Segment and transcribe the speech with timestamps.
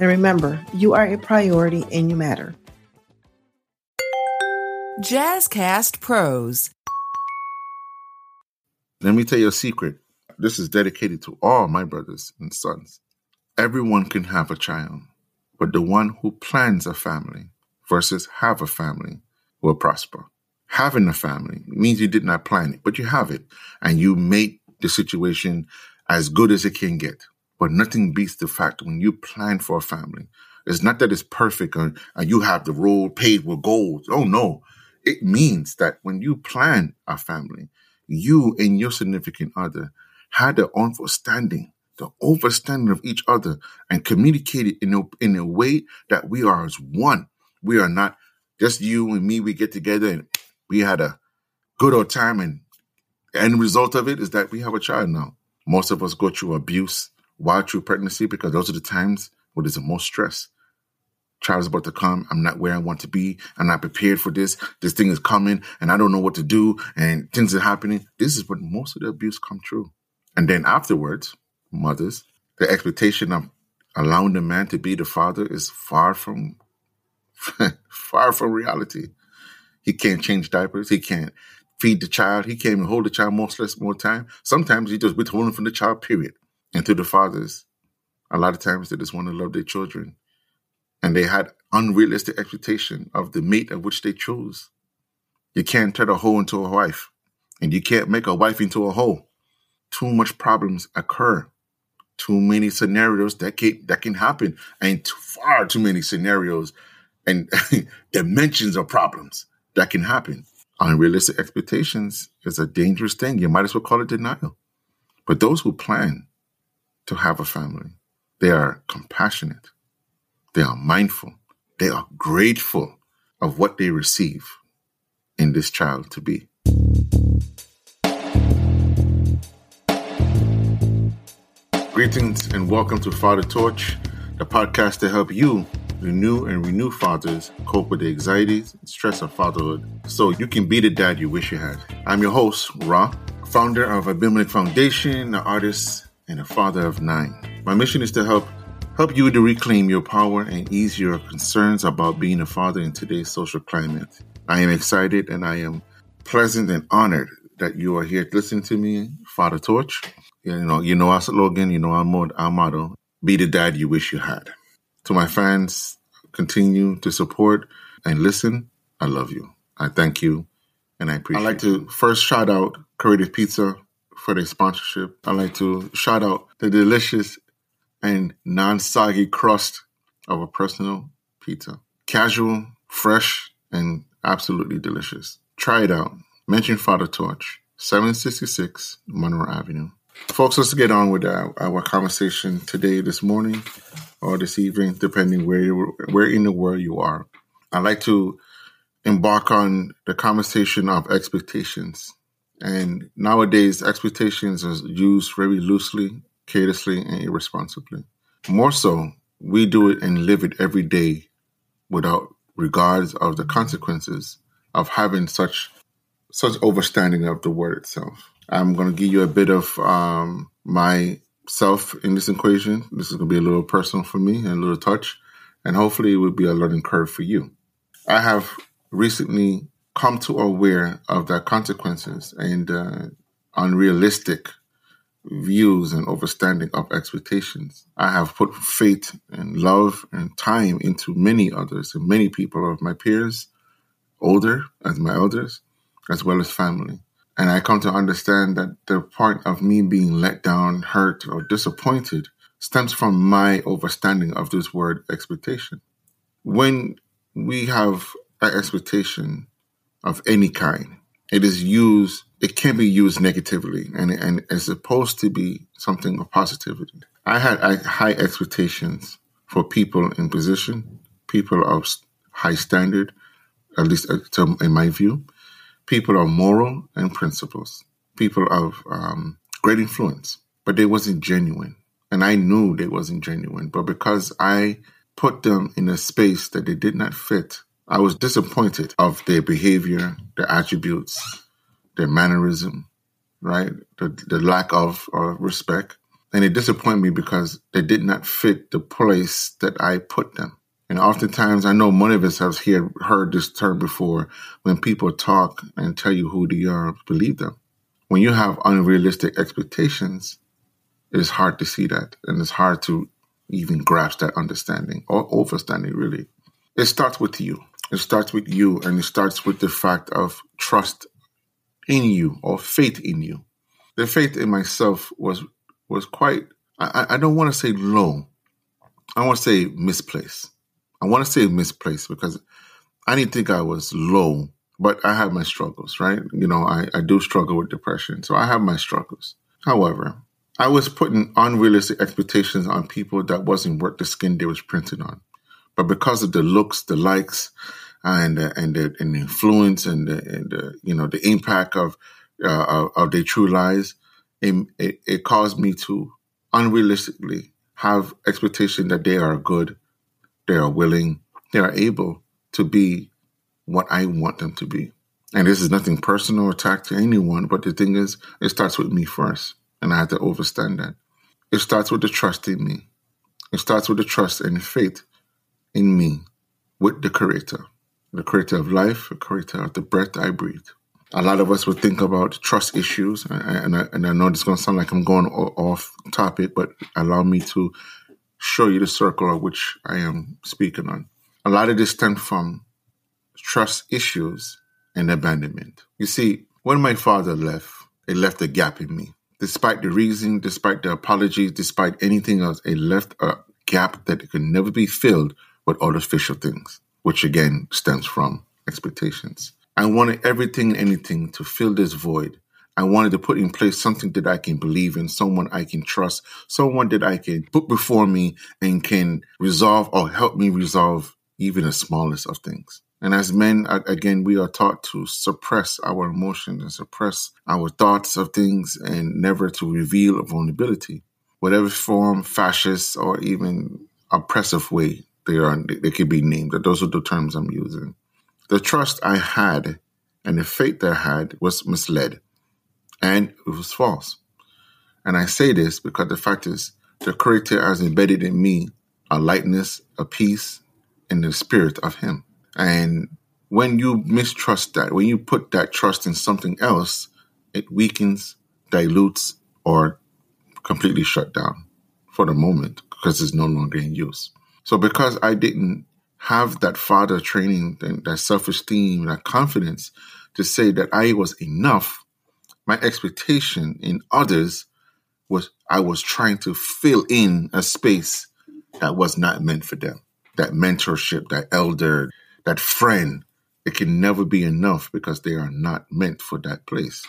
[0.00, 2.54] And remember, you are a priority and you matter.
[5.00, 6.70] Jazzcast Pros.
[9.02, 9.96] Let me tell you a secret.
[10.38, 13.00] This is dedicated to all my brothers and sons.
[13.58, 15.02] Everyone can have a child,
[15.58, 17.50] but the one who plans a family
[17.86, 19.20] versus have a family
[19.60, 20.24] will prosper.
[20.68, 23.42] Having a family means you did not plan it, but you have it
[23.82, 25.66] and you make the situation
[26.08, 27.26] as good as it can get.
[27.60, 30.28] But nothing beats the fact when you plan for a family.
[30.66, 34.06] It's not that it's perfect and, and you have the road paved with gold.
[34.10, 34.62] Oh no.
[35.04, 37.68] It means that when you plan a family,
[38.06, 39.92] you and your significant other
[40.30, 43.58] had the understanding, the understanding of each other
[43.90, 47.28] and communicated in a, in a way that we are as one.
[47.62, 48.16] We are not
[48.58, 49.40] just you and me.
[49.40, 50.26] We get together and
[50.68, 51.18] we had a
[51.78, 52.60] good old time and
[53.34, 55.36] the end result of it is that we have a child now.
[55.66, 59.64] Most of us go through abuse while through pregnancy because those are the times where
[59.64, 60.48] there's the most stress.
[61.40, 62.26] Child is about to come.
[62.30, 63.38] I'm not where I want to be.
[63.56, 64.58] I'm not prepared for this.
[64.82, 68.06] This thing is coming and I don't know what to do and things are happening.
[68.18, 69.90] This is what most of the abuse come true.
[70.36, 71.34] And then afterwards,
[71.72, 72.24] mothers,
[72.58, 73.48] the expectation of
[73.96, 76.56] allowing the man to be the father is far from
[77.88, 79.08] far from reality.
[79.80, 80.90] He can't change diapers.
[80.90, 81.32] He can't
[81.78, 82.44] feed the child.
[82.44, 84.26] He can't even hold the child more less more time.
[84.42, 86.34] Sometimes he just withholding from the child, period.
[86.72, 87.66] And to the fathers,
[88.30, 90.16] a lot of times they just want to love their children.
[91.02, 94.70] And they had unrealistic expectation of the mate of which they chose.
[95.54, 97.10] You can't turn a hoe into a wife.
[97.60, 99.26] And you can't make a wife into a hoe.
[99.90, 101.46] Too much problems occur.
[102.16, 104.56] Too many scenarios that can that can happen.
[104.80, 106.72] And too, far too many scenarios
[107.26, 107.50] and
[108.12, 110.44] dimensions of problems that can happen.
[110.78, 113.38] Unrealistic expectations is a dangerous thing.
[113.38, 114.56] You might as well call it denial.
[115.26, 116.26] But those who plan
[117.10, 117.90] to have a family,
[118.38, 119.70] they are compassionate,
[120.54, 121.34] they are mindful,
[121.80, 123.00] they are grateful
[123.40, 124.48] of what they receive
[125.36, 126.46] in this child to be.
[131.92, 133.96] Greetings and welcome to Fatha Torch,
[134.38, 135.66] the podcast to help you
[136.00, 140.66] renew and renew fathers cope with the anxieties and stress of fatherhood so you can
[140.66, 141.78] be the dad you wish you had.
[142.06, 143.12] I'm your host, Ra,
[143.46, 147.34] founder of Abimelech Foundation, an artist, and a father of nine.
[147.64, 148.46] My mission is to help
[148.96, 152.92] help you to reclaim your power and ease your concerns about being a father in
[152.92, 154.20] today's social climate.
[154.48, 155.82] I am excited and I am
[156.24, 160.02] pleasant and honored that you are here listening to me, Fatha Torch.
[160.42, 163.88] You know, you know our slogan, you know our, our motto, be the dad you
[163.88, 164.50] wish you had.
[165.04, 165.98] To my fans,
[166.32, 167.68] continue to support
[168.04, 168.70] and listen.
[169.00, 169.50] I love you.
[169.76, 170.46] I thank you
[171.00, 173.76] and I appreciate I'd like to first shout out Create a Pizza
[174.20, 175.18] for their sponsorship.
[175.24, 177.38] I'd like to shout out the delicious
[178.02, 179.82] and non soggy crust
[180.28, 181.10] of a personal
[181.40, 181.80] pizza.
[182.06, 185.38] Casual, fresh, and absolutely delicious.
[185.56, 186.12] Try it out.
[186.46, 189.90] Mention Fatha Torch, 766 Monroe Avenue.
[190.28, 193.62] Folks, let's get on with our, our conversation today, this morning,
[194.20, 197.26] or this evening, depending where you, where in the world you are.
[197.72, 198.38] I'd like to
[199.04, 202.12] embark on the conversation of expectations.
[202.60, 208.04] And nowadays, expectations are used very loosely, carelessly, and irresponsibly.
[208.48, 211.28] More so, we do it and live it every day
[211.88, 214.38] without regards of the consequences
[214.74, 215.70] of having such
[216.32, 218.30] such overstanding of the word itself.
[218.48, 222.84] I'm going to give you a bit of um, myself in this equation.
[222.92, 225.18] This is going to be a little personal for me and a little touch,
[225.64, 227.50] and hopefully it will be a learning curve for you.
[228.06, 228.50] I have
[228.90, 233.06] recently come to aware of the consequences and uh,
[233.56, 234.48] unrealistic
[235.24, 237.86] views and understanding of expectations.
[237.96, 242.80] I have put faith and love and time into many others and many people of
[242.80, 243.48] my peers,
[244.20, 245.60] older as my elders,
[246.10, 247.00] as well as family.
[247.36, 251.42] And I come to understand that the part of me being let down, hurt, or
[251.42, 252.28] disappointed
[252.58, 255.80] stems from my understanding of this word expectation.
[256.42, 256.96] When
[257.34, 258.08] we have
[258.42, 259.46] an expectation
[260.02, 260.96] of any kind,
[261.30, 266.18] it is used, it can be used negatively and, and it's supposed to be something
[266.20, 267.00] of positivity.
[267.26, 271.86] I had high expectations for people in position, people of
[272.30, 273.12] high standard,
[273.76, 275.24] at least uh, in my view,
[275.86, 277.84] people of moral and principles,
[278.16, 281.76] people of um, great influence, but they wasn't genuine.
[282.10, 284.78] And I knew they wasn't genuine, but because I
[285.16, 289.42] put them in a space that they did not fit, I was disappointed of their
[289.42, 291.42] behavior, their attributes,
[291.96, 292.88] their mannerism,
[293.40, 293.72] right?
[293.98, 295.96] The, the lack of uh, respect.
[296.32, 300.56] And it disappointed me because they did not fit the place that I put them.
[300.88, 304.28] And oftentimes, I know many of us have hear, heard this term before
[304.62, 307.56] when people talk and tell you who they are, believe them.
[308.06, 310.38] When you have unrealistic expectations,
[311.12, 312.14] it is hard to see that.
[312.24, 313.08] And it's hard to
[313.48, 316.26] even grasp that understanding or overstanding, really.
[316.76, 317.64] It starts with you.
[317.92, 321.06] It starts with you, and it starts with the fact of trust
[321.88, 323.44] in you or faith in you.
[323.96, 325.42] The faith in myself was
[325.88, 326.46] was quite
[326.78, 328.26] I, I don't want to say low.
[329.16, 330.50] I want to say misplaced.
[331.02, 332.40] I want to say misplaced because
[333.06, 334.48] I didn't think I was low,
[334.78, 336.20] but I have my struggles, right?
[336.32, 338.22] You know, I, I do struggle with depression.
[338.22, 339.34] So I have my struggles.
[339.64, 340.22] However,
[340.58, 345.02] I was putting unrealistic expectations on people that wasn't worth the skin they was printed
[345.02, 345.20] on.
[345.80, 347.52] But because of the looks, the likes,
[348.04, 351.96] and uh, and the and influence and the, and the, you know the impact of
[352.44, 353.94] uh, of, their true lies,
[354.42, 356.12] it, it, it caused me to
[356.52, 359.78] unrealistically have expectation that they are good,
[360.46, 361.20] they are willing,
[361.54, 363.10] they are able to be
[363.64, 364.92] what I want them to be.
[365.32, 368.76] And this is nothing personal or attack to anyone, but the thing is, it starts
[368.76, 370.96] with me first, and I had to understand that.
[371.50, 372.88] It starts with the trust in me.
[373.50, 375.04] It starts with the trust and faith
[375.74, 376.20] in me
[376.78, 377.66] with the Creator
[378.12, 380.66] the creator of life, the creator of the breath I breathe.
[381.12, 384.44] A lot of us would think about trust issues, and I, and I know it's
[384.44, 387.72] going to sound like I'm going off topic, but allow me to
[388.38, 391.08] show you the circle of which I am speaking on.
[391.44, 392.64] A lot of this stems from
[393.36, 394.58] trust issues
[394.94, 395.82] and abandonment.
[395.98, 397.70] You see, when my father left,
[398.06, 399.14] it left a gap in me.
[399.40, 404.42] Despite the reason, despite the apologies, despite anything else, it left a gap that could
[404.42, 405.34] never be filled
[405.70, 409.52] with artificial things which again stems from expectations.
[409.76, 412.38] I wanted everything and anything to fill this void.
[412.76, 415.82] I wanted to put in place something that I can believe in, someone I can
[415.82, 421.16] trust, someone that I can put before me and can resolve or help me resolve
[421.38, 422.82] even the smallest of things.
[423.00, 428.16] And as men, again, we are taught to suppress our emotions and suppress our thoughts
[428.16, 431.02] of things and never to reveal a vulnerability,
[431.38, 436.52] whatever form, fascist, or even oppressive way they are they could be named.
[436.64, 437.94] Those are the terms I'm using.
[438.48, 439.78] The trust I had
[440.24, 442.20] and the faith that I had was misled,
[443.00, 444.16] and it was false.
[445.04, 448.68] And I say this because the fact is, the Creator has embedded in me
[449.10, 450.60] a lightness, a peace,
[451.08, 452.24] and the spirit of Him.
[452.56, 453.16] And
[453.48, 457.08] when you mistrust that, when you put that trust in something else,
[457.54, 458.36] it weakens,
[458.70, 459.98] dilutes, or
[460.62, 461.66] completely shut down
[462.12, 464.30] for the moment because it's no longer in use.
[464.64, 465.86] So because I didn't
[466.18, 469.90] have that father training, that self esteem, that confidence
[470.34, 472.04] to say that I was enough,
[472.66, 474.66] my expectation in others
[475.28, 478.26] was I was trying to fill in a space
[478.80, 480.00] that was not meant for them.
[480.36, 482.10] That mentorship, that elder,
[482.44, 483.24] that friend,
[483.64, 487.06] it can never be enough because they are not meant for that place.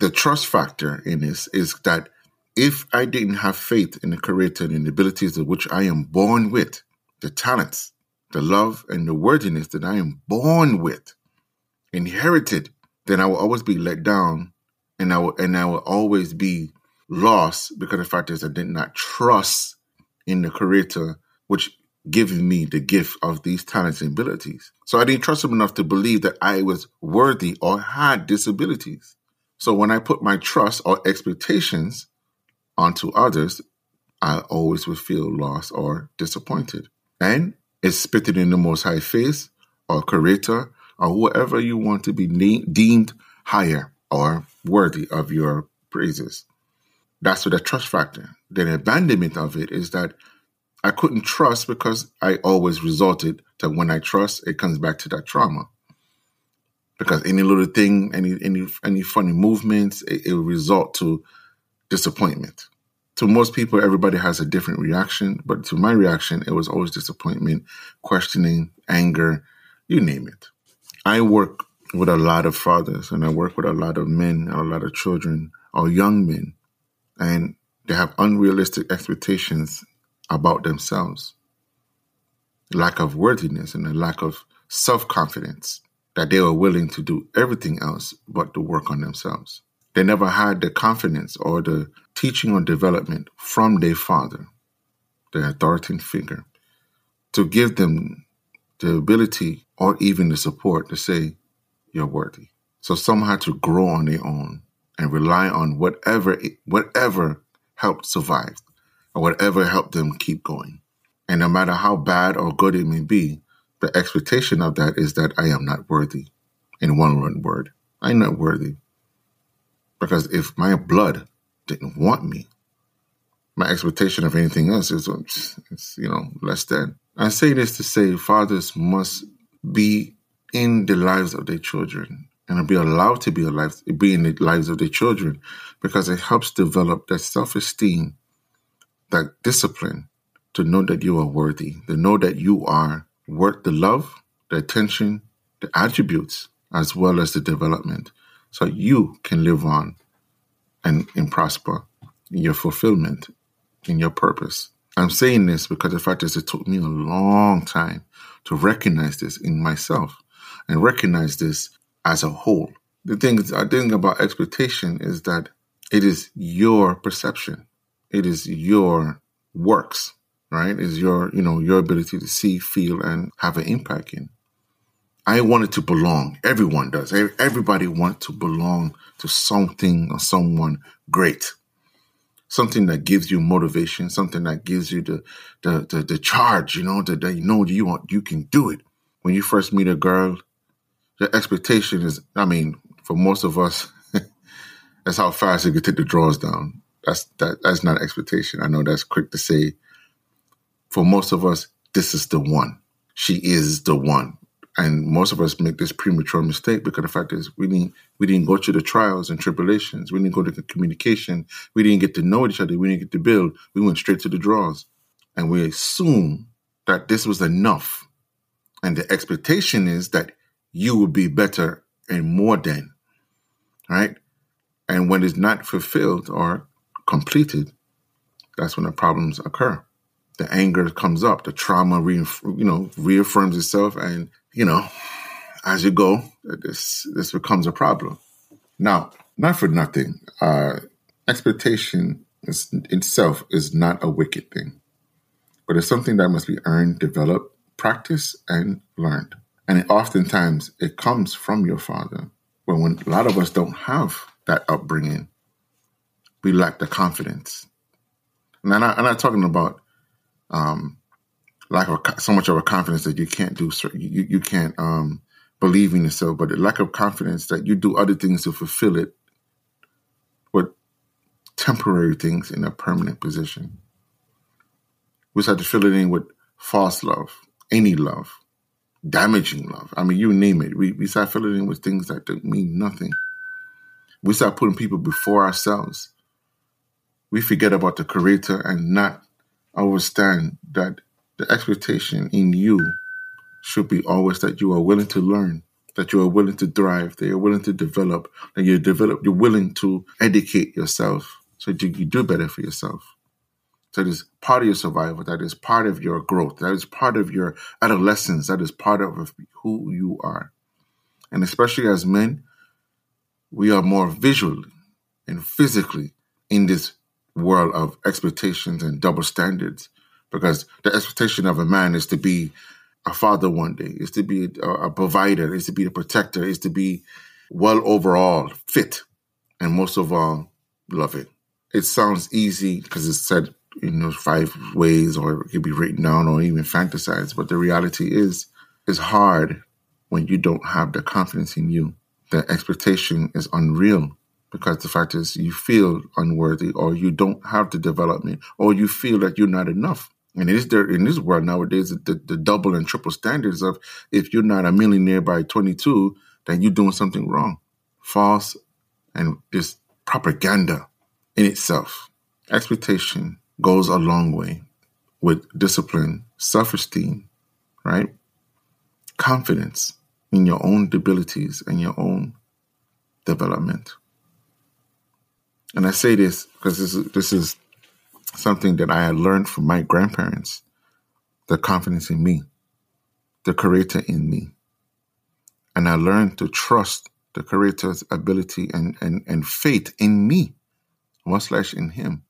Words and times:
The 0.00 0.10
trust 0.10 0.46
factor 0.46 1.02
in 1.06 1.20
this 1.20 1.48
is 1.48 1.74
that 1.84 2.08
if 2.56 2.86
I 2.92 3.04
didn't 3.04 3.34
have 3.34 3.56
faith 3.56 3.98
in 4.02 4.10
the 4.10 4.18
character 4.18 4.64
and 4.64 4.86
the 4.86 4.90
abilities 4.90 5.36
of 5.36 5.46
which 5.46 5.70
I 5.72 5.82
am 5.84 6.04
born 6.04 6.50
with, 6.50 6.82
the 7.20 7.30
talents, 7.30 7.92
the 8.32 8.42
love, 8.42 8.84
and 8.88 9.08
the 9.08 9.14
worthiness 9.14 9.68
that 9.68 9.84
I 9.84 9.96
am 9.96 10.20
born 10.28 10.78
with, 10.78 11.14
inherited, 11.92 12.70
then 13.06 13.20
I 13.20 13.26
will 13.26 13.36
always 13.36 13.62
be 13.62 13.78
let 13.78 14.02
down 14.02 14.52
and 14.98 15.12
I 15.12 15.18
will 15.18 15.36
and 15.38 15.56
I 15.56 15.64
will 15.64 15.78
always 15.78 16.32
be 16.32 16.70
lost 17.08 17.78
because 17.78 17.98
the 17.98 18.04
fact 18.04 18.30
is 18.30 18.44
I 18.44 18.48
did 18.48 18.68
not 18.68 18.94
trust 18.94 19.76
in 20.26 20.42
the 20.42 20.50
creator 20.50 21.18
which 21.46 21.76
given 22.10 22.46
me 22.46 22.64
the 22.64 22.80
gift 22.80 23.16
of 23.22 23.42
these 23.42 23.64
talents 23.64 24.00
and 24.00 24.12
abilities. 24.12 24.72
So 24.86 24.98
I 24.98 25.04
didn't 25.04 25.22
trust 25.22 25.44
him 25.44 25.52
enough 25.52 25.74
to 25.74 25.84
believe 25.84 26.22
that 26.22 26.36
I 26.40 26.62
was 26.62 26.86
worthy 27.00 27.56
or 27.60 27.80
had 27.80 28.26
disabilities. 28.26 29.16
So 29.58 29.72
when 29.72 29.90
I 29.90 29.98
put 29.98 30.22
my 30.22 30.36
trust 30.36 30.82
or 30.84 31.00
expectations 31.06 32.08
onto 32.76 33.10
others, 33.12 33.60
I 34.20 34.40
always 34.48 34.86
would 34.86 34.98
feel 34.98 35.30
lost 35.34 35.72
or 35.72 36.10
disappointed. 36.16 36.88
And 37.20 37.54
it's 37.82 37.98
spitting 37.98 38.36
in 38.36 38.50
the 38.50 38.56
Most 38.56 38.82
High 38.82 39.00
face 39.00 39.50
or 39.88 40.02
creator 40.02 40.72
or 40.98 41.08
whoever 41.08 41.60
you 41.60 41.76
want 41.76 42.04
to 42.04 42.12
be 42.12 42.26
deemed 42.26 43.12
higher 43.44 43.92
or 44.10 44.46
worthy 44.64 45.06
of 45.10 45.30
your 45.30 45.68
praises. 45.90 46.44
That's 47.20 47.44
what 47.44 47.52
the 47.52 47.60
trust 47.60 47.88
factor. 47.88 48.30
The 48.50 48.74
abandonment 48.74 49.36
of 49.36 49.56
it 49.56 49.70
is 49.70 49.90
that 49.90 50.14
I 50.82 50.90
couldn't 50.90 51.22
trust 51.22 51.66
because 51.66 52.10
I 52.20 52.36
always 52.36 52.82
resulted 52.82 53.42
to 53.58 53.70
when 53.70 53.90
I 53.90 53.98
trust, 53.98 54.46
it 54.46 54.58
comes 54.58 54.78
back 54.78 54.98
to 54.98 55.08
that 55.10 55.26
trauma. 55.26 55.68
Because 56.98 57.24
any 57.24 57.42
little 57.42 57.64
thing, 57.64 58.12
any 58.14 58.36
any 58.42 58.66
any 58.84 59.02
funny 59.02 59.32
movements, 59.32 60.02
it, 60.02 60.26
it 60.26 60.34
will 60.34 60.42
result 60.42 60.94
to 60.94 61.24
disappointment 61.94 62.68
to 63.16 63.28
most 63.28 63.54
people, 63.54 63.82
everybody 63.82 64.18
has 64.18 64.40
a 64.40 64.44
different 64.44 64.80
reaction, 64.80 65.40
but 65.46 65.64
to 65.66 65.76
my 65.76 65.92
reaction, 65.92 66.42
it 66.46 66.50
was 66.52 66.68
always 66.68 66.90
disappointment, 66.90 67.64
questioning, 68.02 68.72
anger, 68.88 69.44
you 69.86 70.00
name 70.00 70.26
it. 70.28 70.48
I 71.06 71.20
work 71.20 71.60
with 71.92 72.08
a 72.08 72.16
lot 72.16 72.46
of 72.46 72.56
fathers 72.56 73.12
and 73.12 73.24
I 73.24 73.28
work 73.28 73.56
with 73.56 73.66
a 73.66 73.72
lot 73.72 73.98
of 73.98 74.08
men 74.08 74.48
and 74.48 74.52
a 74.52 74.64
lot 74.64 74.82
of 74.82 74.94
children 74.94 75.52
or 75.72 75.88
young 75.88 76.26
men, 76.26 76.54
and 77.18 77.54
they 77.86 77.94
have 77.94 78.14
unrealistic 78.18 78.90
expectations 78.92 79.84
about 80.30 80.64
themselves. 80.64 81.34
lack 82.72 82.98
of 83.00 83.16
worthiness 83.16 83.74
and 83.74 83.86
a 83.86 83.94
lack 83.94 84.22
of 84.22 84.44
self 84.68 85.06
confidence 85.08 85.80
that 86.16 86.30
they 86.30 86.40
were 86.40 86.52
willing 86.52 86.88
to 86.90 87.02
do 87.02 87.28
everything 87.36 87.78
else 87.82 88.14
but 88.28 88.54
to 88.54 88.60
work 88.60 88.90
on 88.90 89.00
themselves. 89.00 89.62
They 89.94 90.02
never 90.02 90.28
had 90.28 90.60
the 90.60 90.70
confidence 90.70 91.36
or 91.36 91.62
the 91.62 91.90
teaching 92.14 92.52
or 92.52 92.60
development 92.60 93.28
from 93.36 93.78
their 93.80 93.94
father, 93.94 94.46
their 95.32 95.48
authoritative 95.50 96.02
figure, 96.02 96.44
to 97.32 97.46
give 97.46 97.76
them 97.76 98.26
the 98.80 98.96
ability 98.96 99.66
or 99.78 99.96
even 100.00 100.28
the 100.28 100.36
support 100.36 100.88
to 100.88 100.96
say, 100.96 101.36
You're 101.92 102.06
worthy. 102.06 102.48
So 102.80 102.94
some 102.94 103.22
had 103.22 103.40
to 103.42 103.54
grow 103.54 103.88
on 103.88 104.06
their 104.06 104.24
own 104.24 104.62
and 104.98 105.12
rely 105.12 105.48
on 105.48 105.78
whatever 105.78 106.40
whatever 106.64 107.42
helped 107.76 108.06
survive 108.06 108.56
or 109.14 109.22
whatever 109.22 109.64
helped 109.64 109.92
them 109.92 110.18
keep 110.18 110.42
going. 110.42 110.80
And 111.28 111.40
no 111.40 111.48
matter 111.48 111.72
how 111.72 111.96
bad 111.96 112.36
or 112.36 112.52
good 112.54 112.74
it 112.74 112.86
may 112.86 113.00
be, 113.00 113.40
the 113.80 113.96
expectation 113.96 114.60
of 114.60 114.74
that 114.76 114.94
is 114.96 115.14
that 115.14 115.32
I 115.38 115.48
am 115.48 115.64
not 115.64 115.88
worthy. 115.88 116.28
In 116.80 116.98
one 116.98 117.42
word, 117.42 117.70
I'm 118.02 118.18
not 118.18 118.38
worthy. 118.38 118.76
Because 120.04 120.26
if 120.26 120.56
my 120.58 120.76
blood 120.76 121.26
didn't 121.66 121.96
want 121.96 122.24
me, 122.24 122.46
my 123.56 123.70
expectation 123.70 124.24
of 124.24 124.34
anything 124.34 124.70
else 124.70 124.90
is, 124.90 125.08
uh, 125.08 125.16
it's, 125.70 125.96
you 125.96 126.08
know, 126.08 126.28
less 126.42 126.64
than. 126.64 126.96
I 127.16 127.30
say 127.30 127.54
this 127.54 127.78
to 127.78 127.82
say 127.82 128.16
fathers 128.16 128.76
must 128.76 129.24
be 129.72 130.16
in 130.52 130.84
the 130.84 130.96
lives 130.96 131.32
of 131.32 131.46
their 131.46 131.58
children 131.58 132.28
and 132.48 132.68
be 132.68 132.74
allowed 132.74 133.22
to 133.22 133.32
be 133.32 133.44
alive, 133.44 133.80
be 133.96 134.12
in 134.12 134.24
the 134.24 134.32
lives 134.40 134.68
of 134.68 134.76
their 134.76 134.88
children 134.88 135.40
because 135.80 136.10
it 136.10 136.20
helps 136.20 136.50
develop 136.50 137.06
that 137.06 137.20
self-esteem, 137.20 138.16
that 139.10 139.34
discipline 139.42 140.08
to 140.52 140.64
know 140.64 140.82
that 140.82 141.02
you 141.02 141.18
are 141.18 141.26
worthy, 141.26 141.76
to 141.86 141.96
know 141.96 142.18
that 142.18 142.36
you 142.36 142.66
are 142.66 143.06
worth 143.26 143.62
the 143.62 143.72
love, 143.72 144.22
the 144.50 144.56
attention, 144.56 145.22
the 145.62 145.70
attributes, 145.74 146.48
as 146.74 146.94
well 146.94 147.20
as 147.20 147.32
the 147.32 147.40
development, 147.40 148.12
so 148.54 148.66
you 148.66 149.16
can 149.24 149.42
live 149.42 149.64
on 149.64 149.96
and, 150.84 151.08
and 151.16 151.28
prosper 151.28 151.82
in 152.30 152.38
your 152.38 152.54
fulfillment, 152.54 153.26
in 153.88 153.98
your 153.98 154.10
purpose. 154.10 154.68
I'm 154.96 155.10
saying 155.10 155.46
this 155.46 155.66
because 155.66 155.90
the 155.90 155.98
fact 155.98 156.22
is, 156.22 156.36
it 156.36 156.46
took 156.46 156.68
me 156.68 156.76
a 156.76 156.82
long 156.82 157.64
time 157.64 158.04
to 158.44 158.54
recognize 158.54 159.18
this 159.18 159.40
in 159.40 159.60
myself 159.60 160.22
and 160.68 160.80
recognize 160.80 161.38
this 161.38 161.70
as 162.04 162.22
a 162.22 162.28
whole. 162.28 162.72
The 163.04 163.16
thing, 163.16 163.34
the 163.34 163.68
thing 163.68 163.90
about 163.90 164.20
expectation 164.20 164.98
is 165.00 165.22
that 165.22 165.48
it 165.90 166.04
is 166.04 166.30
your 166.36 166.94
perception, 166.94 167.66
it 168.10 168.24
is 168.24 168.46
your 168.46 169.20
works, 169.52 170.12
right? 170.52 170.78
Is 170.78 171.00
your 171.00 171.28
you 171.34 171.42
know 171.42 171.58
your 171.58 171.80
ability 171.80 172.20
to 172.20 172.28
see, 172.28 172.60
feel, 172.60 173.02
and 173.02 173.32
have 173.38 173.56
an 173.56 173.64
impact 173.66 174.12
in. 174.12 174.28
I 175.26 175.40
wanted 175.40 175.72
to 175.72 175.82
belong. 175.82 176.38
Everyone 176.44 176.90
does. 176.90 177.12
Everybody 177.12 177.86
wants 177.86 178.26
to 178.26 178.32
belong 178.32 178.94
to 179.18 179.28
something 179.28 180.10
or 180.12 180.18
someone 180.18 180.78
great. 181.10 181.52
Something 182.48 182.86
that 182.86 183.04
gives 183.04 183.30
you 183.30 183.40
motivation, 183.40 184.10
something 184.10 184.44
that 184.44 184.64
gives 184.64 184.92
you 184.92 185.02
the 185.02 185.24
the 185.62 185.86
the, 185.90 186.02
the 186.02 186.18
charge, 186.18 186.76
you 186.76 186.84
know, 186.84 187.02
that, 187.02 187.20
that 187.22 187.34
you 187.34 187.42
know 187.44 187.64
you 187.64 187.86
want 187.86 188.12
you 188.12 188.22
can 188.22 188.42
do 188.44 188.70
it. 188.70 188.80
When 189.22 189.34
you 189.34 189.42
first 189.42 189.72
meet 189.72 189.88
a 189.88 189.96
girl, 189.96 190.38
the 191.20 191.34
expectation 191.34 192.02
is, 192.02 192.20
I 192.36 192.44
mean, 192.44 192.76
for 193.04 193.16
most 193.16 193.44
of 193.44 193.58
us, 193.58 193.88
that's 195.04 195.18
how 195.18 195.30
fast 195.32 195.66
you 195.66 195.72
can 195.72 195.82
take 195.82 195.96
the 195.96 196.04
drawers 196.04 196.38
down. 196.38 196.82
That's 197.04 197.24
that. 197.38 197.58
That's 197.62 197.84
not 197.84 198.02
expectation. 198.02 198.62
I 198.62 198.68
know 198.68 198.82
that's 198.82 199.04
quick 199.04 199.30
to 199.32 199.38
say. 199.38 199.74
For 200.90 201.04
most 201.04 201.32
of 201.32 201.46
us, 201.46 201.68
this 201.94 202.14
is 202.14 202.28
the 202.28 202.40
one. 202.40 202.78
She 203.14 203.36
is 203.36 203.84
the 203.84 203.96
one, 203.96 204.38
and 204.76 205.06
most 205.06 205.30
of 205.30 205.40
us 205.40 205.60
make 205.60 205.78
this 205.78 205.92
premature 205.92 206.42
mistake 206.42 206.82
because 206.82 207.02
the 207.02 207.08
fact 207.08 207.32
is 207.32 207.56
we 207.56 207.68
didn't 207.68 207.94
we 208.18 208.26
didn't 208.26 208.46
go 208.46 208.56
through 208.56 208.74
the 208.74 208.82
trials 208.82 209.30
and 209.30 209.38
tribulations. 209.38 210.10
We 210.10 210.18
didn't 210.18 210.34
go 210.34 210.42
to 210.42 210.50
the 210.50 210.62
communication. 210.62 211.46
We 211.74 211.82
didn't 211.84 212.00
get 212.00 212.14
to 212.14 212.22
know 212.22 212.46
each 212.46 212.60
other. 212.60 212.76
We 212.76 212.88
didn't 212.88 213.00
get 213.00 213.12
to 213.12 213.18
build. 213.18 213.56
We 213.74 213.82
went 213.82 213.98
straight 213.98 214.20
to 214.20 214.28
the 214.28 214.38
draws, 214.38 214.86
and 215.36 215.48
we 215.48 215.64
assume 215.64 216.48
that 216.86 217.08
this 217.08 217.26
was 217.26 217.40
enough. 217.40 218.08
And 218.82 218.96
the 218.96 219.10
expectation 219.10 219.88
is 219.88 220.10
that 220.10 220.32
you 220.72 220.96
will 220.96 221.06
be 221.06 221.28
better 221.28 221.84
and 222.08 222.24
more 222.24 222.56
than, 222.56 222.92
right? 223.88 224.16
And 224.88 225.08
when 225.08 225.22
it's 225.22 225.36
not 225.36 225.64
fulfilled 225.64 226.28
or 226.28 226.66
completed, 227.06 227.72
that's 228.58 228.76
when 228.76 228.84
the 228.84 228.92
problems 228.92 229.38
occur. 229.38 229.82
The 230.36 230.52
anger 230.52 230.90
comes 230.90 231.22
up, 231.22 231.44
the 231.44 231.52
trauma, 231.52 232.02
you 232.02 232.26
know, 232.42 232.90
reaffirms 232.96 233.56
itself, 233.56 233.96
and 233.96 234.28
you 234.54 234.64
know, 234.64 234.86
as 235.64 235.84
you 235.84 235.90
go, 235.90 236.22
this 236.44 237.06
this 237.14 237.32
becomes 237.32 237.66
a 237.66 237.72
problem. 237.72 238.18
Now, 238.78 239.10
not 239.36 239.56
for 239.56 239.68
nothing, 239.68 240.20
uh, 240.40 240.80
expectation 241.28 242.24
is, 242.44 242.68
itself 242.90 243.44
is 243.50 243.74
not 243.74 244.02
a 244.02 244.08
wicked 244.08 244.50
thing, 244.50 244.80
but 245.66 245.76
it's 245.76 245.88
something 245.88 246.16
that 246.16 246.28
must 246.28 246.46
be 246.46 246.58
earned, 246.64 246.98
developed, 246.98 247.56
practiced, 247.76 248.36
and 248.48 248.80
learned. 248.96 249.34
And 249.66 249.78
it, 249.78 249.86
oftentimes 249.88 250.70
it 250.78 250.96
comes 250.96 251.34
from 251.34 251.66
your 251.66 251.78
father. 251.78 252.30
But 252.66 252.76
when 252.76 252.98
a 253.06 253.10
lot 253.10 253.26
of 253.26 253.38
us 253.38 253.50
don't 253.50 253.76
have 253.76 254.24
that 254.46 254.64
upbringing, 254.68 255.28
we 256.42 256.52
lack 256.52 256.78
the 256.78 256.86
confidence. 256.86 257.66
And 258.62 258.72
I'm 258.72 258.80
not, 258.80 258.98
I'm 258.98 259.04
not 259.04 259.18
talking 259.18 259.44
about 259.44 259.80
um, 260.50 260.98
lack 261.70 261.88
of 261.88 262.20
so 262.20 262.32
much 262.32 262.48
of 262.48 262.56
a 262.56 262.62
confidence 262.62 263.04
that 263.04 263.18
you 263.18 263.26
can't 263.26 263.54
do 263.54 263.70
you, 263.94 264.26
you 264.28 264.40
can't 264.40 264.74
um, 264.78 265.22
believe 265.60 265.94
in 265.94 266.04
yourself, 266.04 266.36
but 266.38 266.50
the 266.50 266.56
lack 266.56 266.78
of 266.78 266.92
confidence 266.92 267.46
that 267.48 267.66
you 267.66 267.74
do 267.74 267.96
other 267.96 268.14
things 268.14 268.44
to 268.44 268.52
fulfill 268.52 268.96
it 268.96 269.14
with 270.52 270.68
temporary 271.56 272.14
things 272.14 272.50
in 272.50 272.64
a 272.64 272.70
permanent 272.70 273.20
position. 273.20 273.78
We 275.34 275.42
start 275.42 275.58
to 275.58 275.64
fill 275.64 275.84
it 275.86 275.92
in 275.92 276.10
with 276.10 276.24
false 276.56 277.02
love, 277.02 277.30
any 277.70 277.94
love, 277.94 278.32
damaging 279.08 279.68
love. 279.68 279.92
I 279.96 280.04
mean, 280.04 280.18
you 280.18 280.32
name 280.32 280.62
it. 280.62 280.76
We, 280.76 280.92
we 280.92 281.06
start 281.06 281.32
filling 281.32 281.54
it 281.54 281.58
in 281.58 281.66
with 281.66 281.82
things 281.82 282.06
that 282.08 282.26
don't 282.26 282.44
mean 282.44 282.78
nothing. 282.78 283.12
We 284.22 284.32
start 284.34 284.56
putting 284.56 284.76
people 284.76 284.98
before 284.98 285.44
ourselves. 285.44 286.10
We 287.30 287.40
forget 287.40 287.72
about 287.72 287.96
the 287.96 288.04
creator 288.04 288.60
and 288.60 288.90
not 288.90 289.22
understand 289.76 290.58
that 290.72 291.00
the 291.36 291.50
expectation 291.50 292.28
in 292.32 292.52
you 292.52 292.92
should 293.62 293.88
be 293.88 294.02
always 294.02 294.40
that 294.40 294.60
you 294.60 294.72
are 294.72 294.80
willing 294.80 295.06
to 295.06 295.20
learn, 295.20 295.62
that 295.96 296.12
you 296.12 296.20
are 296.20 296.28
willing 296.28 296.56
to 296.56 296.66
thrive, 296.66 297.16
that 297.16 297.26
you're 297.26 297.38
willing 297.38 297.62
to 297.62 297.72
develop, 297.72 298.30
that 298.54 298.64
you 298.64 298.78
develop, 298.78 299.20
you're 299.24 299.34
willing 299.34 299.72
to 299.74 300.04
educate 300.20 300.76
yourself 300.76 301.38
so 301.58 301.72
that 301.72 301.82
you, 301.82 302.04
do 302.04 302.22
better 302.22 302.48
for 302.48 302.60
yourself. 302.60 303.16
So 303.92 304.02
that 304.02 304.10
is 304.10 304.24
part 304.40 304.62
of 304.62 304.66
your 304.66 304.74
survival. 304.74 305.24
That 305.24 305.40
is 305.40 305.54
part 305.54 305.86
of 305.86 306.02
your 306.02 306.20
growth. 306.20 306.58
That 306.58 306.72
is 306.72 306.84
part 306.84 307.16
of 307.16 307.30
your 307.30 307.56
adolescence. 307.80 308.48
That 308.48 308.60
is 308.60 308.70
part 308.70 309.00
of 309.00 309.32
who 309.62 309.90
you 309.92 310.18
are. 310.22 310.52
And 311.30 311.42
especially 311.42 311.88
as 311.88 312.04
men, 312.04 312.42
we 313.50 313.70
are 313.70 313.82
more 313.82 314.08
visually 314.08 314.68
and 315.26 315.44
physically 315.44 316.12
in 316.50 316.66
this 316.66 316.94
world 317.34 317.74
of 317.74 317.96
expectations 318.04 318.82
and 318.82 319.00
double 319.00 319.22
standards 319.22 319.88
because 320.34 320.66
the 320.82 320.92
expectation 320.94 321.46
of 321.46 321.60
a 321.60 321.64
man 321.64 321.94
is 321.94 322.06
to 322.08 322.16
be 322.16 322.50
a 323.06 323.14
father 323.14 323.48
one 323.48 323.76
day, 323.76 323.94
is 323.96 324.10
to 324.10 324.22
be 324.24 324.48
a, 324.62 324.68
a 324.68 324.90
provider, 324.90 325.54
is 325.54 325.66
to 325.66 325.72
be 325.72 325.84
a 325.84 325.90
protector, 325.90 326.42
is 326.44 326.58
to 326.58 326.68
be 326.68 327.02
well 327.50 327.80
overall 327.86 328.50
fit, 328.66 329.02
and 329.60 329.72
most 329.72 329.96
of 329.96 330.12
all, 330.12 330.50
loving. 330.90 331.26
It 331.72 331.82
sounds 331.82 332.32
easy 332.34 332.80
because 332.80 333.08
it's 333.08 333.20
said 333.20 333.54
in 333.80 334.00
those 334.00 334.16
five 334.16 334.52
ways, 334.74 335.16
or 335.16 335.42
it 335.42 335.50
could 335.50 335.62
be 335.62 335.72
written 335.72 336.02
down, 336.02 336.26
or 336.26 336.42
even 336.42 336.64
fantasized. 336.64 337.36
But 337.36 337.48
the 337.48 337.56
reality 337.56 338.14
is, 338.14 338.46
it's 338.88 338.98
hard 338.98 339.62
when 340.08 340.26
you 340.26 340.36
don't 340.36 340.66
have 340.66 340.92
the 340.92 341.02
confidence 341.02 341.56
in 341.56 341.70
you. 341.70 341.94
The 342.30 342.44
expectation 342.50 343.30
is 343.34 343.48
unreal 343.52 344.16
because 344.50 344.78
the 344.78 344.88
fact 344.88 345.14
is 345.14 345.36
you 345.36 345.52
feel 345.52 346.02
unworthy, 346.16 346.72
or 346.72 346.94
you 346.94 347.12
don't 347.12 347.44
have 347.46 347.70
the 347.70 347.78
development, 347.78 348.40
or 348.58 348.72
you 348.74 348.88
feel 348.88 349.18
that 349.20 349.38
you're 349.38 349.46
not 349.46 349.68
enough. 349.68 350.10
And 350.36 350.50
is 350.50 350.68
there 350.68 350.88
in 350.90 351.04
this 351.04 351.18
world 351.18 351.44
nowadays 351.44 351.90
the, 351.90 352.20
the 352.24 352.36
double 352.36 352.74
and 352.74 352.86
triple 352.86 353.12
standards 353.12 353.62
of 353.62 353.78
if 354.10 354.32
you're 354.32 354.42
not 354.42 354.66
a 354.66 354.72
millionaire 354.72 355.20
by 355.20 355.42
22, 355.42 356.16
then 356.46 356.60
you're 356.60 356.72
doing 356.72 356.92
something 356.92 357.28
wrong, 357.28 357.58
false, 358.02 358.56
and 359.14 359.36
this 359.52 359.76
propaganda 360.04 360.88
in 361.36 361.46
itself. 361.46 362.10
Expectation 362.50 363.38
goes 363.60 363.88
a 363.88 363.96
long 363.96 364.32
way 364.32 364.62
with 365.20 365.46
discipline, 365.58 366.24
self 366.36 366.74
esteem, 366.74 367.28
right? 367.84 368.08
Confidence 369.16 369.94
in 370.32 370.46
your 370.46 370.64
own 370.66 370.90
abilities 370.92 371.62
and 371.66 371.80
your 371.80 371.94
own 371.98 372.34
development. 373.24 373.94
And 375.74 375.86
I 375.86 375.92
say 375.92 376.14
this 376.14 376.46
because 376.46 376.78
this 376.78 376.94
is, 376.94 377.12
this 377.12 377.32
is 377.32 377.56
something 378.36 378.76
that 378.76 378.90
I 378.90 379.06
had 379.06 379.16
learned 379.16 379.48
from 379.48 379.66
my 379.66 379.82
grandparents 379.82 380.62
the 381.48 381.58
confidence 381.58 382.10
in 382.10 382.22
me. 382.22 382.42
the 383.44 383.54
creator 383.54 384.02
in 384.08 384.30
me. 384.30 384.50
And 385.76 385.88
I 385.88 385.96
learned 385.96 386.38
to 386.38 386.48
trust 386.48 387.10
the 387.34 387.42
creator's 387.42 388.04
ability 388.10 388.70
and, 388.74 388.96
and, 389.00 389.22
and 389.26 389.46
faith 389.46 389.94
in 389.98 390.28
me, 390.28 390.54
one 391.24 391.40
slash 391.40 391.74
in 391.74 391.90
him, 391.90 392.24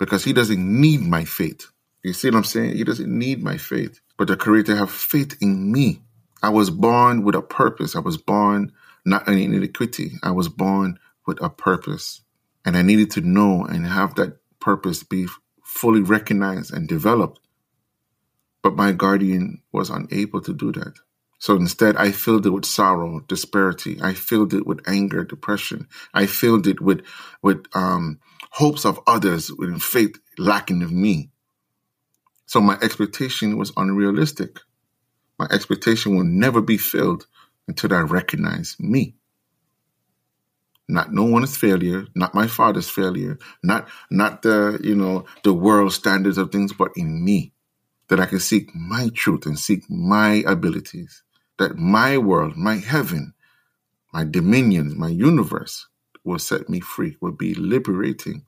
because 0.00 0.24
he 0.24 0.32
doesn't 0.32 0.80
need 0.80 1.02
my 1.02 1.24
faith. 1.24 1.66
You 2.04 2.12
see 2.14 2.30
what 2.30 2.38
I'm 2.38 2.44
saying? 2.44 2.76
He 2.76 2.84
doesn't 2.84 3.10
need 3.10 3.42
my 3.42 3.58
faith, 3.58 4.00
but 4.18 4.28
the 4.28 4.36
creator 4.36 4.76
have 4.76 4.90
faith 4.90 5.36
in 5.42 5.72
me. 5.72 6.02
I 6.42 6.50
was 6.50 6.70
born 6.70 7.24
with 7.24 7.34
a 7.36 7.42
purpose. 7.42 7.96
I 7.96 8.00
was 8.00 8.18
born 8.18 8.72
not 9.04 9.28
in 9.28 9.38
iniquity. 9.38 10.12
I 10.22 10.32
was 10.32 10.48
born 10.48 10.98
with 11.26 11.42
a 11.42 11.50
purpose. 11.50 12.22
And 12.64 12.76
I 12.76 12.82
needed 12.82 13.10
to 13.12 13.22
know 13.22 13.64
and 13.64 13.86
have 13.86 14.16
that 14.16 14.38
purpose 14.60 15.02
be 15.02 15.26
fully 15.64 16.00
recognized 16.00 16.72
and 16.72 16.88
developed. 16.88 17.40
But 18.62 18.76
my 18.76 18.92
guardian 18.92 19.62
was 19.72 19.90
unable 19.90 20.40
to 20.42 20.52
do 20.52 20.72
that. 20.72 20.94
So 21.38 21.54
instead, 21.54 21.96
I 21.96 22.10
filled 22.10 22.46
it 22.46 22.50
with 22.50 22.64
sorrow, 22.64 23.20
disparity. 23.20 23.98
I 24.02 24.12
filled 24.14 24.52
it 24.52 24.66
with 24.66 24.80
anger, 24.88 25.24
depression. 25.24 25.86
I 26.12 26.26
filled 26.26 26.66
it 26.66 26.80
with 26.80 27.02
with 27.42 27.64
um, 27.74 28.18
hopes 28.50 28.84
of 28.84 28.98
others, 29.06 29.52
with 29.52 29.80
faith 29.80 30.16
lacking 30.36 30.82
of 30.82 30.90
me. 30.90 31.30
So 32.46 32.60
my 32.60 32.76
expectation 32.82 33.56
was 33.56 33.72
unrealistic. 33.76 34.58
My 35.38 35.46
expectation 35.50 36.16
will 36.16 36.24
never 36.24 36.60
be 36.60 36.78
filled 36.78 37.26
until 37.68 37.94
I 37.94 38.00
recognize 38.00 38.74
me. 38.80 39.14
Not 40.88 41.12
no 41.12 41.24
one's 41.24 41.56
failure, 41.56 42.06
not 42.14 42.34
my 42.34 42.46
father's 42.46 42.88
failure, 42.90 43.38
not 43.62 43.88
not 44.10 44.42
the 44.42 44.80
you 44.82 44.94
know 44.96 45.26
the 45.44 45.54
world 45.54 45.92
standards 45.92 46.38
of 46.38 46.52
things, 46.52 46.72
but 46.72 46.92
in 46.96 47.24
me, 47.24 47.52
that 48.08 48.20
I 48.20 48.26
can 48.26 48.40
seek 48.40 48.74
my 48.74 49.10
truth 49.14 49.46
and 49.46 49.58
seek 49.58 49.88
my 49.90 50.42
abilities 50.46 51.22
that 51.58 51.76
my 51.76 52.18
world, 52.18 52.56
my 52.56 52.76
heaven, 52.76 53.34
my 54.12 54.24
dominions, 54.24 54.96
my 54.96 55.08
universe 55.08 55.86
will 56.24 56.38
set 56.38 56.68
me 56.68 56.80
free, 56.80 57.16
will 57.20 57.32
be 57.32 57.54
liberating. 57.54 58.46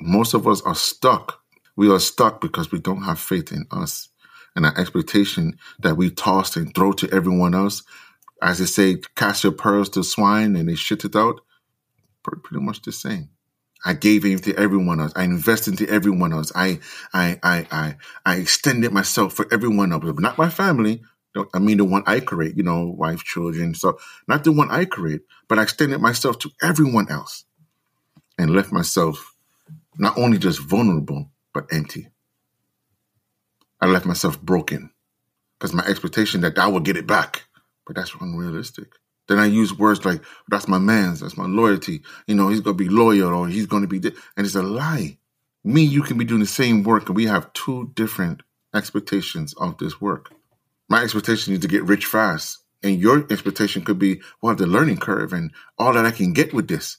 Most 0.00 0.34
of 0.34 0.48
us 0.48 0.62
are 0.62 0.74
stuck. 0.74 1.40
We 1.76 1.90
are 1.90 2.00
stuck 2.00 2.40
because 2.40 2.72
we 2.72 2.80
don't 2.80 3.04
have 3.04 3.20
faith 3.20 3.52
in 3.52 3.66
us 3.70 4.08
and 4.56 4.66
our 4.66 4.78
expectation 4.78 5.58
that 5.80 5.96
we 5.96 6.10
toss 6.10 6.56
and 6.56 6.74
throw 6.74 6.92
to 6.94 7.10
everyone 7.12 7.54
else. 7.54 7.82
As 8.42 8.58
they 8.58 8.66
say, 8.66 8.98
cast 9.16 9.44
your 9.44 9.52
pearls 9.54 9.88
to 9.90 10.04
swine 10.04 10.56
and 10.56 10.68
they 10.68 10.76
shit 10.76 11.04
it 11.04 11.16
out. 11.16 11.40
Pretty 12.24 12.64
much 12.64 12.82
the 12.82 12.92
same. 12.92 13.28
I 13.84 13.92
gave 13.92 14.24
into 14.24 14.56
everyone 14.58 14.98
else. 14.98 15.12
I 15.14 15.24
invested 15.24 15.78
into 15.78 15.92
everyone 15.92 16.32
else. 16.32 16.50
I, 16.54 16.80
I, 17.12 17.38
I, 17.42 17.66
I, 17.70 17.96
I 18.24 18.36
extended 18.36 18.92
myself 18.92 19.34
for 19.34 19.46
everyone 19.52 19.92
else, 19.92 20.04
not 20.18 20.38
my 20.38 20.48
family, 20.48 21.02
I 21.52 21.58
mean 21.58 21.78
the 21.78 21.84
one 21.84 22.04
I 22.06 22.20
create, 22.20 22.56
you 22.56 22.62
know, 22.62 22.86
wife, 22.86 23.24
children. 23.24 23.74
So 23.74 23.98
not 24.28 24.44
the 24.44 24.52
one 24.52 24.70
I 24.70 24.84
create, 24.84 25.22
but 25.48 25.58
I 25.58 25.62
extended 25.62 26.00
myself 26.00 26.38
to 26.40 26.50
everyone 26.62 27.10
else 27.10 27.44
and 28.38 28.54
left 28.54 28.72
myself 28.72 29.34
not 29.98 30.16
only 30.16 30.38
just 30.38 30.60
vulnerable, 30.60 31.30
but 31.52 31.66
empty. 31.72 32.08
I 33.80 33.86
left 33.86 34.06
myself 34.06 34.40
broken 34.40 34.90
because 35.58 35.74
my 35.74 35.84
expectation 35.84 36.40
that 36.42 36.58
I 36.58 36.68
would 36.68 36.84
get 36.84 36.96
it 36.96 37.06
back, 37.06 37.44
but 37.86 37.96
that's 37.96 38.14
unrealistic. 38.20 38.92
Then 39.28 39.38
I 39.38 39.46
use 39.46 39.76
words 39.78 40.04
like, 40.04 40.22
that's 40.48 40.68
my 40.68 40.78
man's, 40.78 41.20
that's 41.20 41.36
my 41.36 41.46
loyalty. 41.46 42.02
You 42.26 42.34
know, 42.34 42.48
he's 42.48 42.60
going 42.60 42.76
to 42.76 42.84
be 42.84 42.90
loyal 42.90 43.34
or 43.34 43.48
he's 43.48 43.66
going 43.66 43.82
to 43.82 43.88
be, 43.88 44.00
di-. 44.00 44.16
and 44.36 44.46
it's 44.46 44.56
a 44.56 44.62
lie. 44.62 45.18
Me, 45.64 45.82
you 45.82 46.02
can 46.02 46.18
be 46.18 46.24
doing 46.24 46.40
the 46.40 46.46
same 46.46 46.82
work 46.82 47.08
and 47.08 47.16
we 47.16 47.26
have 47.26 47.52
two 47.54 47.92
different 47.94 48.42
expectations 48.74 49.54
of 49.54 49.78
this 49.78 50.00
work 50.00 50.30
my 50.88 51.02
expectation 51.02 51.54
is 51.54 51.60
to 51.60 51.68
get 51.68 51.84
rich 51.84 52.06
fast. 52.06 52.60
And 52.82 53.00
your 53.00 53.26
expectation 53.32 53.84
could 53.84 53.98
be, 53.98 54.22
well, 54.42 54.54
the 54.54 54.66
learning 54.66 54.98
curve 54.98 55.32
and 55.32 55.52
all 55.78 55.94
that 55.94 56.06
I 56.06 56.12
can 56.12 56.34
get 56.34 56.54
with 56.54 56.68
this, 56.68 56.98